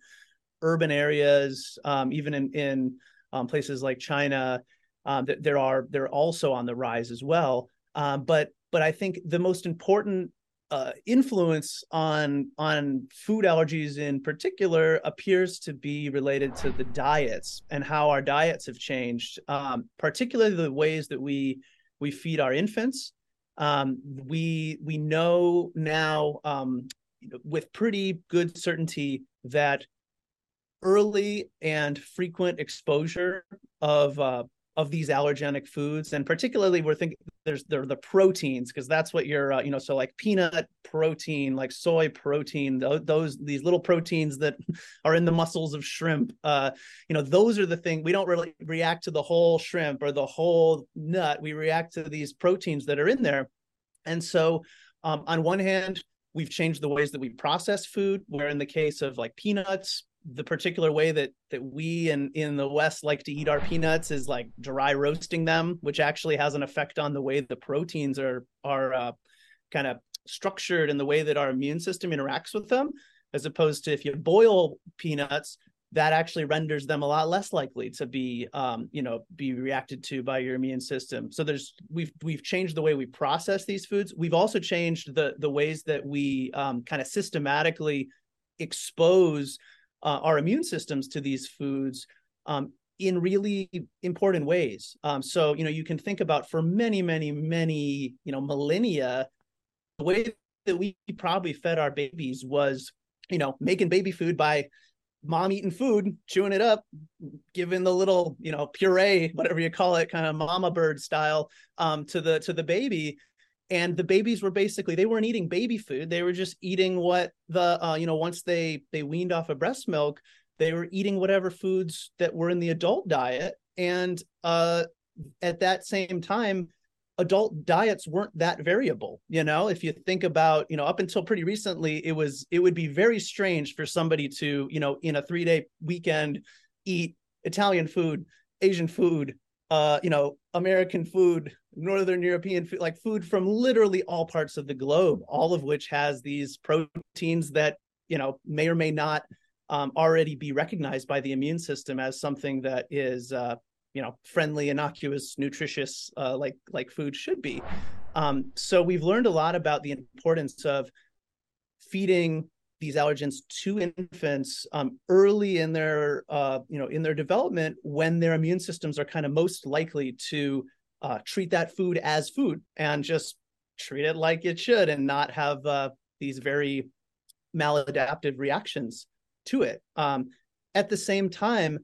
urban 0.63 0.89
areas, 0.89 1.77
um, 1.85 2.11
even 2.11 2.33
in 2.33 2.51
in 2.53 2.95
um, 3.31 3.45
places 3.47 3.83
like 3.83 3.99
China, 3.99 4.61
um, 5.05 5.25
that 5.25 5.43
there 5.43 5.57
are 5.57 5.85
they're 5.89 6.09
also 6.09 6.51
on 6.51 6.65
the 6.65 6.75
rise 6.75 7.11
as 7.11 7.23
well. 7.23 7.67
Um, 7.93 8.23
but 8.23 8.49
but 8.71 8.81
I 8.81 8.91
think 8.91 9.19
the 9.25 9.39
most 9.39 9.67
important 9.67 10.31
uh, 10.71 10.91
influence 11.05 11.83
on 11.91 12.49
on 12.57 13.07
food 13.13 13.45
allergies 13.45 13.99
in 13.99 14.21
particular 14.21 14.99
appears 15.03 15.59
to 15.59 15.73
be 15.73 16.09
related 16.09 16.55
to 16.55 16.71
the 16.71 16.85
diets 16.85 17.61
and 17.69 17.83
how 17.83 18.09
our 18.09 18.21
diets 18.21 18.65
have 18.65 18.79
changed, 18.79 19.39
um, 19.47 19.87
particularly 19.99 20.55
the 20.55 20.71
ways 20.71 21.07
that 21.09 21.21
we 21.21 21.59
we 21.99 22.09
feed 22.09 22.39
our 22.39 22.53
infants. 22.53 23.13
Um, 23.57 23.99
we 24.25 24.79
we 24.83 24.97
know 24.97 25.71
now 25.75 26.39
with 27.43 27.71
pretty 27.71 28.19
good 28.29 28.57
certainty 28.57 29.23
that 29.45 29.85
early 30.83 31.49
and 31.61 31.97
frequent 31.97 32.59
exposure 32.59 33.45
of 33.81 34.19
uh, 34.19 34.43
of 34.75 34.89
these 34.89 35.09
allergenic 35.09 35.67
foods 35.67 36.13
and 36.13 36.25
particularly 36.25 36.81
we're 36.81 36.95
thinking 36.95 37.17
there's 37.45 37.63
there 37.65 37.85
the 37.85 37.95
proteins 37.97 38.71
because 38.71 38.87
that's 38.87 39.13
what 39.13 39.27
you're 39.27 39.53
uh, 39.53 39.61
you 39.61 39.69
know 39.69 39.77
so 39.77 39.95
like 39.95 40.15
peanut 40.17 40.67
protein 40.83 41.55
like 41.55 41.71
soy 41.71 42.09
protein 42.09 42.79
those, 42.79 43.01
those 43.03 43.37
these 43.37 43.63
little 43.63 43.79
proteins 43.79 44.39
that 44.39 44.55
are 45.05 45.13
in 45.13 45.25
the 45.25 45.31
muscles 45.31 45.75
of 45.75 45.85
shrimp 45.85 46.33
uh 46.43 46.71
you 47.07 47.13
know 47.13 47.21
those 47.21 47.59
are 47.59 47.67
the 47.67 47.77
thing 47.77 48.01
we 48.01 48.11
don't 48.11 48.27
really 48.27 48.55
react 48.65 49.03
to 49.03 49.11
the 49.11 49.21
whole 49.21 49.59
shrimp 49.59 50.01
or 50.01 50.11
the 50.11 50.25
whole 50.25 50.87
nut 50.95 51.39
we 51.41 51.53
react 51.53 51.93
to 51.93 52.03
these 52.03 52.33
proteins 52.33 52.85
that 52.85 52.99
are 52.99 53.07
in 53.07 53.21
there. 53.21 53.49
And 54.05 54.23
so 54.23 54.63
um, 55.03 55.23
on 55.27 55.43
one 55.43 55.59
hand 55.59 56.03
we've 56.33 56.49
changed 56.49 56.81
the 56.81 56.89
ways 56.89 57.11
that 57.11 57.21
we 57.21 57.29
process 57.29 57.85
food 57.85 58.23
where 58.27 58.47
in 58.47 58.57
the 58.57 58.65
case 58.65 59.01
of 59.01 59.17
like 59.17 59.35
peanuts 59.35 60.05
the 60.31 60.43
particular 60.43 60.91
way 60.91 61.11
that 61.11 61.31
that 61.51 61.63
we 61.63 62.09
in 62.09 62.31
in 62.33 62.55
the 62.55 62.67
west 62.67 63.03
like 63.03 63.23
to 63.23 63.31
eat 63.31 63.49
our 63.49 63.59
peanuts 63.59 64.09
is 64.09 64.27
like 64.27 64.47
dry 64.61 64.93
roasting 64.93 65.43
them 65.43 65.77
which 65.81 65.99
actually 65.99 66.37
has 66.37 66.53
an 66.55 66.63
effect 66.63 66.97
on 66.97 67.13
the 67.13 67.21
way 67.21 67.41
the 67.41 67.55
proteins 67.55 68.17
are 68.17 68.45
are 68.63 68.93
uh, 68.93 69.11
kind 69.71 69.87
of 69.87 69.97
structured 70.25 70.89
and 70.89 70.99
the 70.99 71.05
way 71.05 71.23
that 71.23 71.37
our 71.37 71.49
immune 71.49 71.79
system 71.79 72.11
interacts 72.11 72.53
with 72.53 72.69
them 72.69 72.89
as 73.33 73.45
opposed 73.45 73.83
to 73.83 73.91
if 73.91 74.05
you 74.05 74.15
boil 74.15 74.77
peanuts 74.97 75.57
that 75.93 76.11
actually 76.11 76.45
renders 76.45 76.87
them 76.87 77.03
a 77.03 77.07
lot 77.07 77.29
less 77.29 77.53
likely 77.53 77.89
to 77.91 78.05
be 78.05 78.47
um, 78.53 78.89
you 78.91 79.01
know 79.03 79.25
be 79.35 79.53
reacted 79.53 80.03
to 80.03 80.23
by 80.23 80.39
your 80.39 80.55
immune 80.55 80.81
system. 80.81 81.31
So 81.31 81.43
there's 81.43 81.75
we've 81.89 82.11
we've 82.23 82.43
changed 82.43 82.75
the 82.75 82.81
way 82.81 82.95
we 82.95 83.05
process 83.05 83.65
these 83.65 83.85
foods. 83.85 84.13
We've 84.17 84.33
also 84.33 84.59
changed 84.59 85.13
the 85.13 85.35
the 85.37 85.49
ways 85.49 85.83
that 85.83 86.03
we 86.03 86.51
um, 86.55 86.83
kind 86.83 86.99
of 86.99 87.07
systematically 87.07 88.09
expose 88.57 89.59
uh, 90.03 90.19
our 90.21 90.37
immune 90.37 90.63
systems 90.63 91.07
to 91.09 91.21
these 91.21 91.47
foods 91.47 92.05
um, 92.45 92.73
in 92.99 93.19
really 93.19 93.69
important 94.03 94.45
ways. 94.45 94.95
Um, 95.03 95.21
so, 95.21 95.55
you 95.55 95.63
know, 95.63 95.69
you 95.69 95.83
can 95.83 95.97
think 95.97 96.19
about 96.19 96.49
for 96.49 96.61
many, 96.61 97.01
many, 97.01 97.31
many, 97.31 98.15
you 98.23 98.31
know, 98.31 98.41
millennia, 98.41 99.27
the 99.97 100.03
way 100.03 100.33
that 100.65 100.77
we 100.77 100.95
probably 101.17 101.53
fed 101.53 101.79
our 101.79 101.91
babies 101.91 102.45
was, 102.45 102.91
you 103.29 103.37
know, 103.37 103.55
making 103.59 103.89
baby 103.89 104.11
food 104.11 104.37
by 104.37 104.67
mom 105.25 105.51
eating 105.51 105.71
food, 105.71 106.17
chewing 106.27 106.51
it 106.53 106.61
up, 106.61 106.85
giving 107.53 107.83
the 107.83 107.93
little, 107.93 108.35
you 108.39 108.51
know, 108.51 108.67
puree, 108.67 109.31
whatever 109.33 109.59
you 109.59 109.69
call 109.69 109.95
it, 109.95 110.11
kind 110.11 110.25
of 110.25 110.35
mama 110.35 110.69
bird 110.69 110.99
style, 110.99 111.49
um, 111.77 112.05
to 112.05 112.21
the 112.21 112.39
to 112.41 112.53
the 112.53 112.63
baby 112.63 113.17
and 113.69 113.95
the 113.95 114.03
babies 114.03 114.43
were 114.43 114.51
basically 114.51 114.95
they 114.95 115.05
weren't 115.05 115.25
eating 115.25 115.47
baby 115.47 115.77
food. 115.77 116.09
They 116.09 116.21
were 116.21 116.33
just 116.33 116.57
eating 116.61 116.97
what 116.97 117.31
the 117.49 117.83
uh, 117.83 117.95
you 117.95 118.05
know 118.05 118.15
once 118.15 118.43
they 118.43 118.83
they 118.91 119.03
weaned 119.03 119.31
off 119.31 119.49
of 119.49 119.59
breast 119.59 119.87
milk 119.87 120.21
they 120.59 120.73
were 120.73 120.87
eating 120.91 121.19
whatever 121.19 121.49
foods 121.49 122.11
that 122.19 122.33
were 122.33 122.49
in 122.49 122.59
the 122.59 122.69
adult 122.69 123.07
diet. 123.07 123.55
And 123.77 124.21
uh, 124.43 124.83
at 125.41 125.59
that 125.61 125.85
same 125.85 126.21
time 126.21 126.69
adult 127.19 127.65
diets 127.65 128.07
weren't 128.07 128.35
that 128.37 128.63
variable 128.63 129.21
you 129.29 129.43
know? 129.43 129.67
If 129.67 129.83
you 129.83 129.93
think 130.05 130.23
about 130.23 130.65
you 130.69 130.77
know 130.77 130.85
up 130.85 130.99
until 130.99 131.23
pretty 131.23 131.43
recently 131.43 132.05
it 132.05 132.11
was 132.11 132.45
it 132.49 132.59
would 132.59 132.73
be 132.73 132.87
very 132.87 133.19
strange 133.19 133.75
for 133.75 133.85
somebody 133.85 134.27
to 134.29 134.67
you 134.71 134.79
know 134.79 134.97
in 135.01 135.15
a 135.15 135.21
3 135.21 135.45
day 135.45 135.65
weekend 135.83 136.43
eat 136.85 137.15
italian 137.43 137.87
food 137.87 138.25
asian 138.61 138.87
food 138.87 139.35
uh, 139.73 139.99
you 140.03 140.09
know, 140.11 140.37
American 140.53 141.03
food, 141.03 141.51
Northern 141.75 142.21
European 142.21 142.63
food, 142.63 142.79
like 142.79 142.95
food 142.95 143.25
from 143.25 143.47
literally 143.47 144.03
all 144.03 144.27
parts 144.27 144.55
of 144.55 144.67
the 144.67 144.73
globe, 144.75 145.21
all 145.27 145.51
of 145.51 145.63
which 145.63 145.87
has 145.87 146.21
these 146.21 146.57
proteins 146.57 147.49
that, 147.49 147.77
you 148.07 148.19
know, 148.19 148.39
may 148.45 148.67
or 148.67 148.75
may 148.75 148.91
not 148.91 149.23
um, 149.69 149.91
already 149.97 150.35
be 150.35 150.51
recognized 150.51 151.07
by 151.07 151.21
the 151.21 151.31
immune 151.31 151.57
system 151.57 151.99
as 151.99 152.21
something 152.21 152.61
that 152.61 152.85
is, 152.91 153.31
uh, 153.33 153.55
you 153.95 154.03
know, 154.03 154.15
friendly, 154.25 154.69
innocuous, 154.69 155.39
nutritious, 155.39 156.11
uh, 156.17 156.37
like 156.37 156.55
like 156.71 156.91
food 156.91 157.15
should 157.15 157.41
be. 157.41 157.59
Um, 158.13 158.51
so 158.55 158.83
we've 158.83 159.01
learned 159.01 159.25
a 159.25 159.31
lot 159.31 159.55
about 159.55 159.81
the 159.81 159.89
importance 159.89 160.65
of 160.65 160.87
feeding 161.89 162.47
these 162.83 162.95
allergens 162.97 163.35
to 163.47 163.79
infants 163.79 164.67
um, 164.73 164.99
early 165.07 165.59
in 165.59 165.71
their 165.71 166.25
uh, 166.27 166.59
you 166.67 166.77
know 166.77 166.87
in 166.87 167.01
their 167.01 167.13
development 167.13 167.77
when 167.81 168.19
their 168.19 168.33
immune 168.33 168.59
systems 168.59 168.99
are 168.99 169.05
kind 169.05 169.25
of 169.25 169.31
most 169.31 169.65
likely 169.65 170.17
to 170.29 170.65
uh, 171.01 171.19
treat 171.25 171.49
that 171.51 171.73
food 171.77 171.97
as 171.97 172.29
food 172.29 172.61
and 172.75 173.01
just 173.01 173.37
treat 173.79 174.03
it 174.03 174.17
like 174.17 174.43
it 174.43 174.59
should 174.59 174.89
and 174.89 175.07
not 175.07 175.31
have 175.31 175.65
uh, 175.65 175.89
these 176.19 176.39
very 176.39 176.89
maladaptive 177.55 178.37
reactions 178.37 179.07
to 179.45 179.61
it. 179.61 179.81
Um, 179.95 180.31
at 180.75 180.89
the 180.89 180.97
same 180.97 181.29
time, 181.29 181.79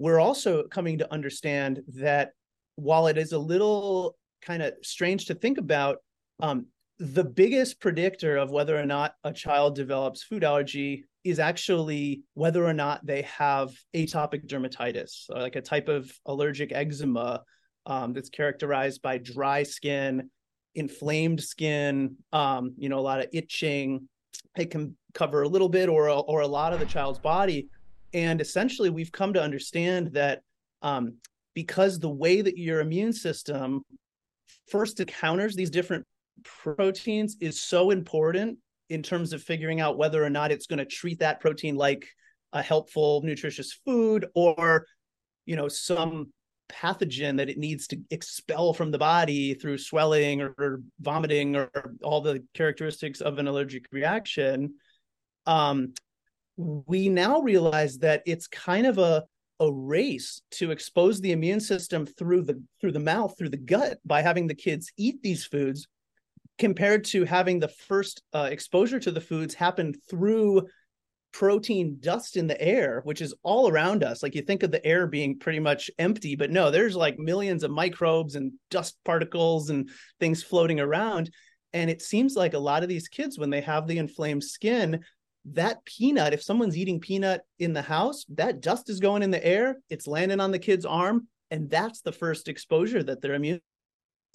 we're 0.00 0.20
also 0.20 0.64
coming 0.64 0.98
to 0.98 1.12
understand 1.12 1.82
that 1.98 2.30
while 2.74 3.06
it 3.06 3.16
is 3.16 3.30
a 3.30 3.38
little 3.38 4.16
kind 4.40 4.60
of 4.62 4.74
strange 4.82 5.26
to 5.26 5.34
think 5.34 5.58
about, 5.58 5.98
um, 6.40 6.66
the 7.02 7.24
biggest 7.24 7.80
predictor 7.80 8.36
of 8.36 8.52
whether 8.52 8.78
or 8.78 8.86
not 8.86 9.16
a 9.24 9.32
child 9.32 9.74
develops 9.74 10.22
food 10.22 10.44
allergy 10.44 11.04
is 11.24 11.40
actually 11.40 12.22
whether 12.34 12.64
or 12.64 12.72
not 12.72 13.04
they 13.04 13.22
have 13.22 13.72
atopic 13.92 14.46
dermatitis, 14.46 15.28
like 15.28 15.56
a 15.56 15.60
type 15.60 15.88
of 15.88 16.12
allergic 16.26 16.70
eczema 16.70 17.42
um, 17.86 18.12
that's 18.12 18.28
characterized 18.28 19.02
by 19.02 19.18
dry 19.18 19.64
skin, 19.64 20.30
inflamed 20.76 21.42
skin, 21.42 22.14
um, 22.32 22.72
you 22.78 22.88
know, 22.88 23.00
a 23.00 23.00
lot 23.00 23.18
of 23.18 23.26
itching. 23.32 24.08
It 24.56 24.70
can 24.70 24.96
cover 25.12 25.42
a 25.42 25.48
little 25.48 25.68
bit 25.68 25.88
or 25.88 26.08
or 26.08 26.42
a 26.42 26.46
lot 26.46 26.72
of 26.72 26.78
the 26.78 26.86
child's 26.86 27.18
body, 27.18 27.66
and 28.14 28.40
essentially 28.40 28.90
we've 28.90 29.10
come 29.10 29.32
to 29.32 29.42
understand 29.42 30.12
that 30.12 30.42
um, 30.82 31.14
because 31.52 31.98
the 31.98 32.08
way 32.08 32.42
that 32.42 32.56
your 32.56 32.78
immune 32.78 33.12
system 33.12 33.82
first 34.68 35.00
encounters 35.00 35.56
these 35.56 35.70
different 35.70 36.06
proteins 36.44 37.36
is 37.40 37.60
so 37.60 37.90
important 37.90 38.58
in 38.88 39.02
terms 39.02 39.32
of 39.32 39.42
figuring 39.42 39.80
out 39.80 39.96
whether 39.96 40.22
or 40.22 40.30
not 40.30 40.52
it's 40.52 40.66
going 40.66 40.78
to 40.78 40.84
treat 40.84 41.20
that 41.20 41.40
protein 41.40 41.76
like 41.76 42.06
a 42.52 42.62
helpful 42.62 43.22
nutritious 43.22 43.78
food 43.84 44.26
or 44.34 44.86
you 45.46 45.56
know 45.56 45.68
some 45.68 46.30
pathogen 46.70 47.36
that 47.36 47.50
it 47.50 47.58
needs 47.58 47.86
to 47.86 47.98
expel 48.10 48.72
from 48.72 48.90
the 48.90 48.98
body 48.98 49.54
through 49.54 49.76
swelling 49.78 50.40
or, 50.40 50.54
or 50.58 50.80
vomiting 51.00 51.54
or, 51.56 51.70
all 52.02 52.20
the 52.20 52.42
characteristics 52.54 53.20
of 53.20 53.38
an 53.38 53.46
allergic 53.46 53.84
reaction. 53.92 54.74
Um, 55.46 55.92
we 56.56 57.08
now 57.08 57.40
realize 57.40 57.98
that 57.98 58.22
it's 58.26 58.46
kind 58.46 58.86
of 58.86 58.98
a 58.98 59.24
a 59.60 59.72
race 59.72 60.42
to 60.50 60.72
expose 60.72 61.20
the 61.20 61.30
immune 61.30 61.60
system 61.60 62.04
through 62.04 62.42
the 62.42 62.60
through 62.80 62.90
the 62.90 62.98
mouth 62.98 63.36
through 63.38 63.48
the 63.48 63.56
gut 63.56 63.98
by 64.04 64.20
having 64.20 64.48
the 64.48 64.54
kids 64.54 64.90
eat 64.96 65.22
these 65.22 65.44
foods 65.44 65.86
compared 66.58 67.04
to 67.04 67.24
having 67.24 67.58
the 67.58 67.68
first 67.68 68.22
uh, 68.32 68.48
exposure 68.50 69.00
to 69.00 69.10
the 69.10 69.20
foods 69.20 69.54
happen 69.54 69.94
through 70.08 70.66
protein 71.32 71.96
dust 72.00 72.36
in 72.36 72.46
the 72.46 72.60
air, 72.60 73.00
which 73.04 73.22
is 73.22 73.34
all 73.42 73.68
around 73.68 74.04
us. 74.04 74.22
Like 74.22 74.34
you 74.34 74.42
think 74.42 74.62
of 74.62 74.70
the 74.70 74.84
air 74.84 75.06
being 75.06 75.38
pretty 75.38 75.60
much 75.60 75.90
empty, 75.98 76.36
but 76.36 76.50
no, 76.50 76.70
there's 76.70 76.94
like 76.94 77.18
millions 77.18 77.64
of 77.64 77.70
microbes 77.70 78.34
and 78.34 78.52
dust 78.70 78.96
particles 79.04 79.70
and 79.70 79.90
things 80.20 80.42
floating 80.42 80.78
around. 80.78 81.30
And 81.72 81.90
it 81.90 82.02
seems 82.02 82.36
like 82.36 82.52
a 82.52 82.58
lot 82.58 82.82
of 82.82 82.88
these 82.88 83.08
kids, 83.08 83.38
when 83.38 83.48
they 83.48 83.62
have 83.62 83.86
the 83.86 83.96
inflamed 83.96 84.44
skin, 84.44 85.00
that 85.46 85.84
peanut, 85.84 86.34
if 86.34 86.42
someone's 86.42 86.76
eating 86.76 87.00
peanut 87.00 87.40
in 87.58 87.72
the 87.72 87.82
house, 87.82 88.24
that 88.28 88.60
dust 88.60 88.90
is 88.90 89.00
going 89.00 89.22
in 89.22 89.30
the 89.30 89.44
air, 89.44 89.78
it's 89.88 90.06
landing 90.06 90.38
on 90.38 90.52
the 90.52 90.58
kid's 90.58 90.84
arm. 90.84 91.26
And 91.50 91.68
that's 91.68 92.02
the 92.02 92.12
first 92.12 92.48
exposure 92.48 93.02
that 93.02 93.20
their 93.22 93.34
immune 93.34 93.60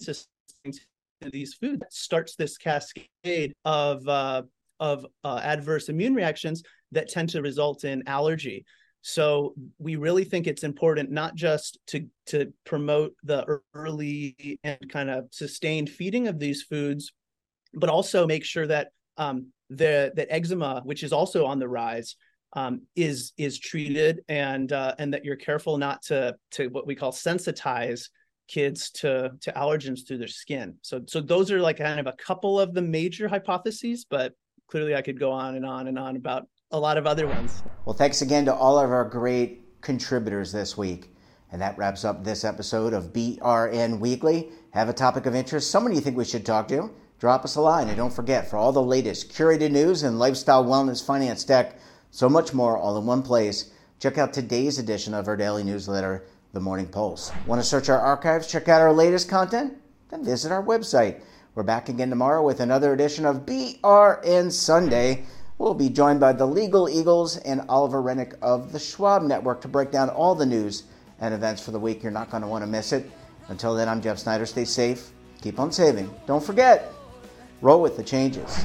system 0.00 0.28
these 1.20 1.54
foods 1.54 1.84
starts 1.90 2.34
this 2.36 2.56
cascade 2.56 3.54
of 3.64 4.06
uh, 4.08 4.42
of 4.80 5.06
uh, 5.24 5.40
adverse 5.42 5.88
immune 5.88 6.14
reactions 6.14 6.62
that 6.92 7.08
tend 7.08 7.28
to 7.30 7.42
result 7.42 7.84
in 7.84 8.06
allergy. 8.06 8.64
So 9.02 9.54
we 9.78 9.96
really 9.96 10.24
think 10.24 10.46
it's 10.46 10.64
important 10.64 11.10
not 11.10 11.34
just 11.34 11.78
to 11.88 12.06
to 12.26 12.52
promote 12.64 13.14
the 13.22 13.60
early 13.74 14.58
and 14.64 14.90
kind 14.90 15.10
of 15.10 15.28
sustained 15.30 15.88
feeding 15.88 16.28
of 16.28 16.38
these 16.38 16.62
foods, 16.62 17.12
but 17.74 17.90
also 17.90 18.26
make 18.26 18.44
sure 18.44 18.66
that 18.66 18.88
um, 19.16 19.48
the 19.70 20.12
that 20.16 20.28
eczema, 20.30 20.82
which 20.84 21.02
is 21.02 21.12
also 21.12 21.46
on 21.46 21.58
the 21.58 21.68
rise, 21.68 22.16
um, 22.54 22.82
is 22.96 23.32
is 23.36 23.58
treated 23.58 24.20
and 24.28 24.72
uh, 24.72 24.94
and 24.98 25.14
that 25.14 25.24
you're 25.24 25.36
careful 25.36 25.78
not 25.78 26.02
to 26.02 26.36
to 26.52 26.68
what 26.68 26.86
we 26.86 26.94
call 26.94 27.12
sensitize 27.12 28.08
kids 28.48 28.90
to 28.90 29.32
to 29.40 29.52
allergens 29.52 30.06
through 30.06 30.18
their 30.18 30.28
skin. 30.28 30.74
So 30.82 31.02
so 31.06 31.20
those 31.20 31.52
are 31.52 31.60
like 31.60 31.78
kind 31.78 32.00
of 32.00 32.06
a 32.06 32.12
couple 32.14 32.58
of 32.58 32.74
the 32.74 32.82
major 32.82 33.28
hypotheses, 33.28 34.04
but 34.08 34.34
clearly 34.66 34.94
I 34.94 35.02
could 35.02 35.20
go 35.20 35.30
on 35.30 35.54
and 35.54 35.64
on 35.64 35.88
and 35.88 35.98
on 35.98 36.16
about 36.16 36.48
a 36.70 36.78
lot 36.78 36.98
of 36.98 37.06
other 37.06 37.26
ones. 37.26 37.62
Well, 37.84 37.96
thanks 37.96 38.20
again 38.22 38.44
to 38.46 38.54
all 38.54 38.78
of 38.78 38.90
our 38.90 39.04
great 39.04 39.80
contributors 39.80 40.52
this 40.52 40.76
week. 40.76 41.14
And 41.50 41.62
that 41.62 41.78
wraps 41.78 42.04
up 42.04 42.24
this 42.24 42.44
episode 42.44 42.92
of 42.92 43.12
BRN 43.12 44.00
Weekly. 44.00 44.50
Have 44.72 44.90
a 44.90 44.92
topic 44.92 45.24
of 45.24 45.34
interest, 45.34 45.70
someone 45.70 45.94
you 45.94 46.00
think 46.00 46.16
we 46.16 46.24
should 46.24 46.44
talk 46.44 46.68
to? 46.68 46.90
Drop 47.18 47.44
us 47.44 47.56
a 47.56 47.60
line. 47.60 47.88
And 47.88 47.96
don't 47.96 48.12
forget, 48.12 48.48
for 48.48 48.58
all 48.58 48.70
the 48.70 48.82
latest 48.82 49.32
curated 49.32 49.70
news 49.70 50.02
and 50.02 50.18
lifestyle, 50.18 50.64
wellness, 50.64 51.04
finance, 51.04 51.44
tech, 51.44 51.78
so 52.10 52.28
much 52.28 52.52
more 52.52 52.76
all 52.76 52.98
in 52.98 53.06
one 53.06 53.22
place, 53.22 53.70
check 53.98 54.18
out 54.18 54.32
today's 54.32 54.78
edition 54.78 55.14
of 55.14 55.26
our 55.26 55.36
daily 55.36 55.64
newsletter, 55.64 56.26
The 56.54 56.60
Morning 56.60 56.86
Pulse. 56.86 57.30
Want 57.46 57.60
to 57.60 57.66
search 57.66 57.90
our 57.90 58.00
archives, 58.00 58.46
check 58.46 58.68
out 58.68 58.80
our 58.80 58.92
latest 58.92 59.28
content? 59.28 59.74
Then 60.08 60.24
visit 60.24 60.50
our 60.50 60.62
website. 60.62 61.20
We're 61.54 61.62
back 61.62 61.90
again 61.90 62.08
tomorrow 62.08 62.42
with 62.42 62.60
another 62.60 62.94
edition 62.94 63.26
of 63.26 63.44
BRN 63.44 64.50
Sunday. 64.50 65.26
We'll 65.58 65.74
be 65.74 65.90
joined 65.90 66.20
by 66.20 66.32
the 66.32 66.46
Legal 66.46 66.88
Eagles 66.88 67.36
and 67.36 67.60
Oliver 67.68 68.02
Renick 68.02 68.34
of 68.40 68.72
the 68.72 68.78
Schwab 68.78 69.24
Network 69.24 69.60
to 69.60 69.68
break 69.68 69.90
down 69.90 70.08
all 70.08 70.34
the 70.34 70.46
news 70.46 70.84
and 71.20 71.34
events 71.34 71.62
for 71.62 71.72
the 71.72 71.78
week. 71.78 72.02
You're 72.02 72.12
not 72.12 72.30
going 72.30 72.42
to 72.42 72.48
want 72.48 72.62
to 72.62 72.66
miss 72.66 72.92
it. 72.92 73.10
Until 73.48 73.74
then, 73.74 73.86
I'm 73.86 74.00
Jeff 74.00 74.18
Snyder. 74.18 74.46
Stay 74.46 74.64
safe, 74.64 75.10
keep 75.42 75.60
on 75.60 75.70
saving. 75.70 76.10
Don't 76.26 76.42
forget, 76.42 76.94
roll 77.60 77.82
with 77.82 77.98
the 77.98 78.02
changes. 78.02 78.64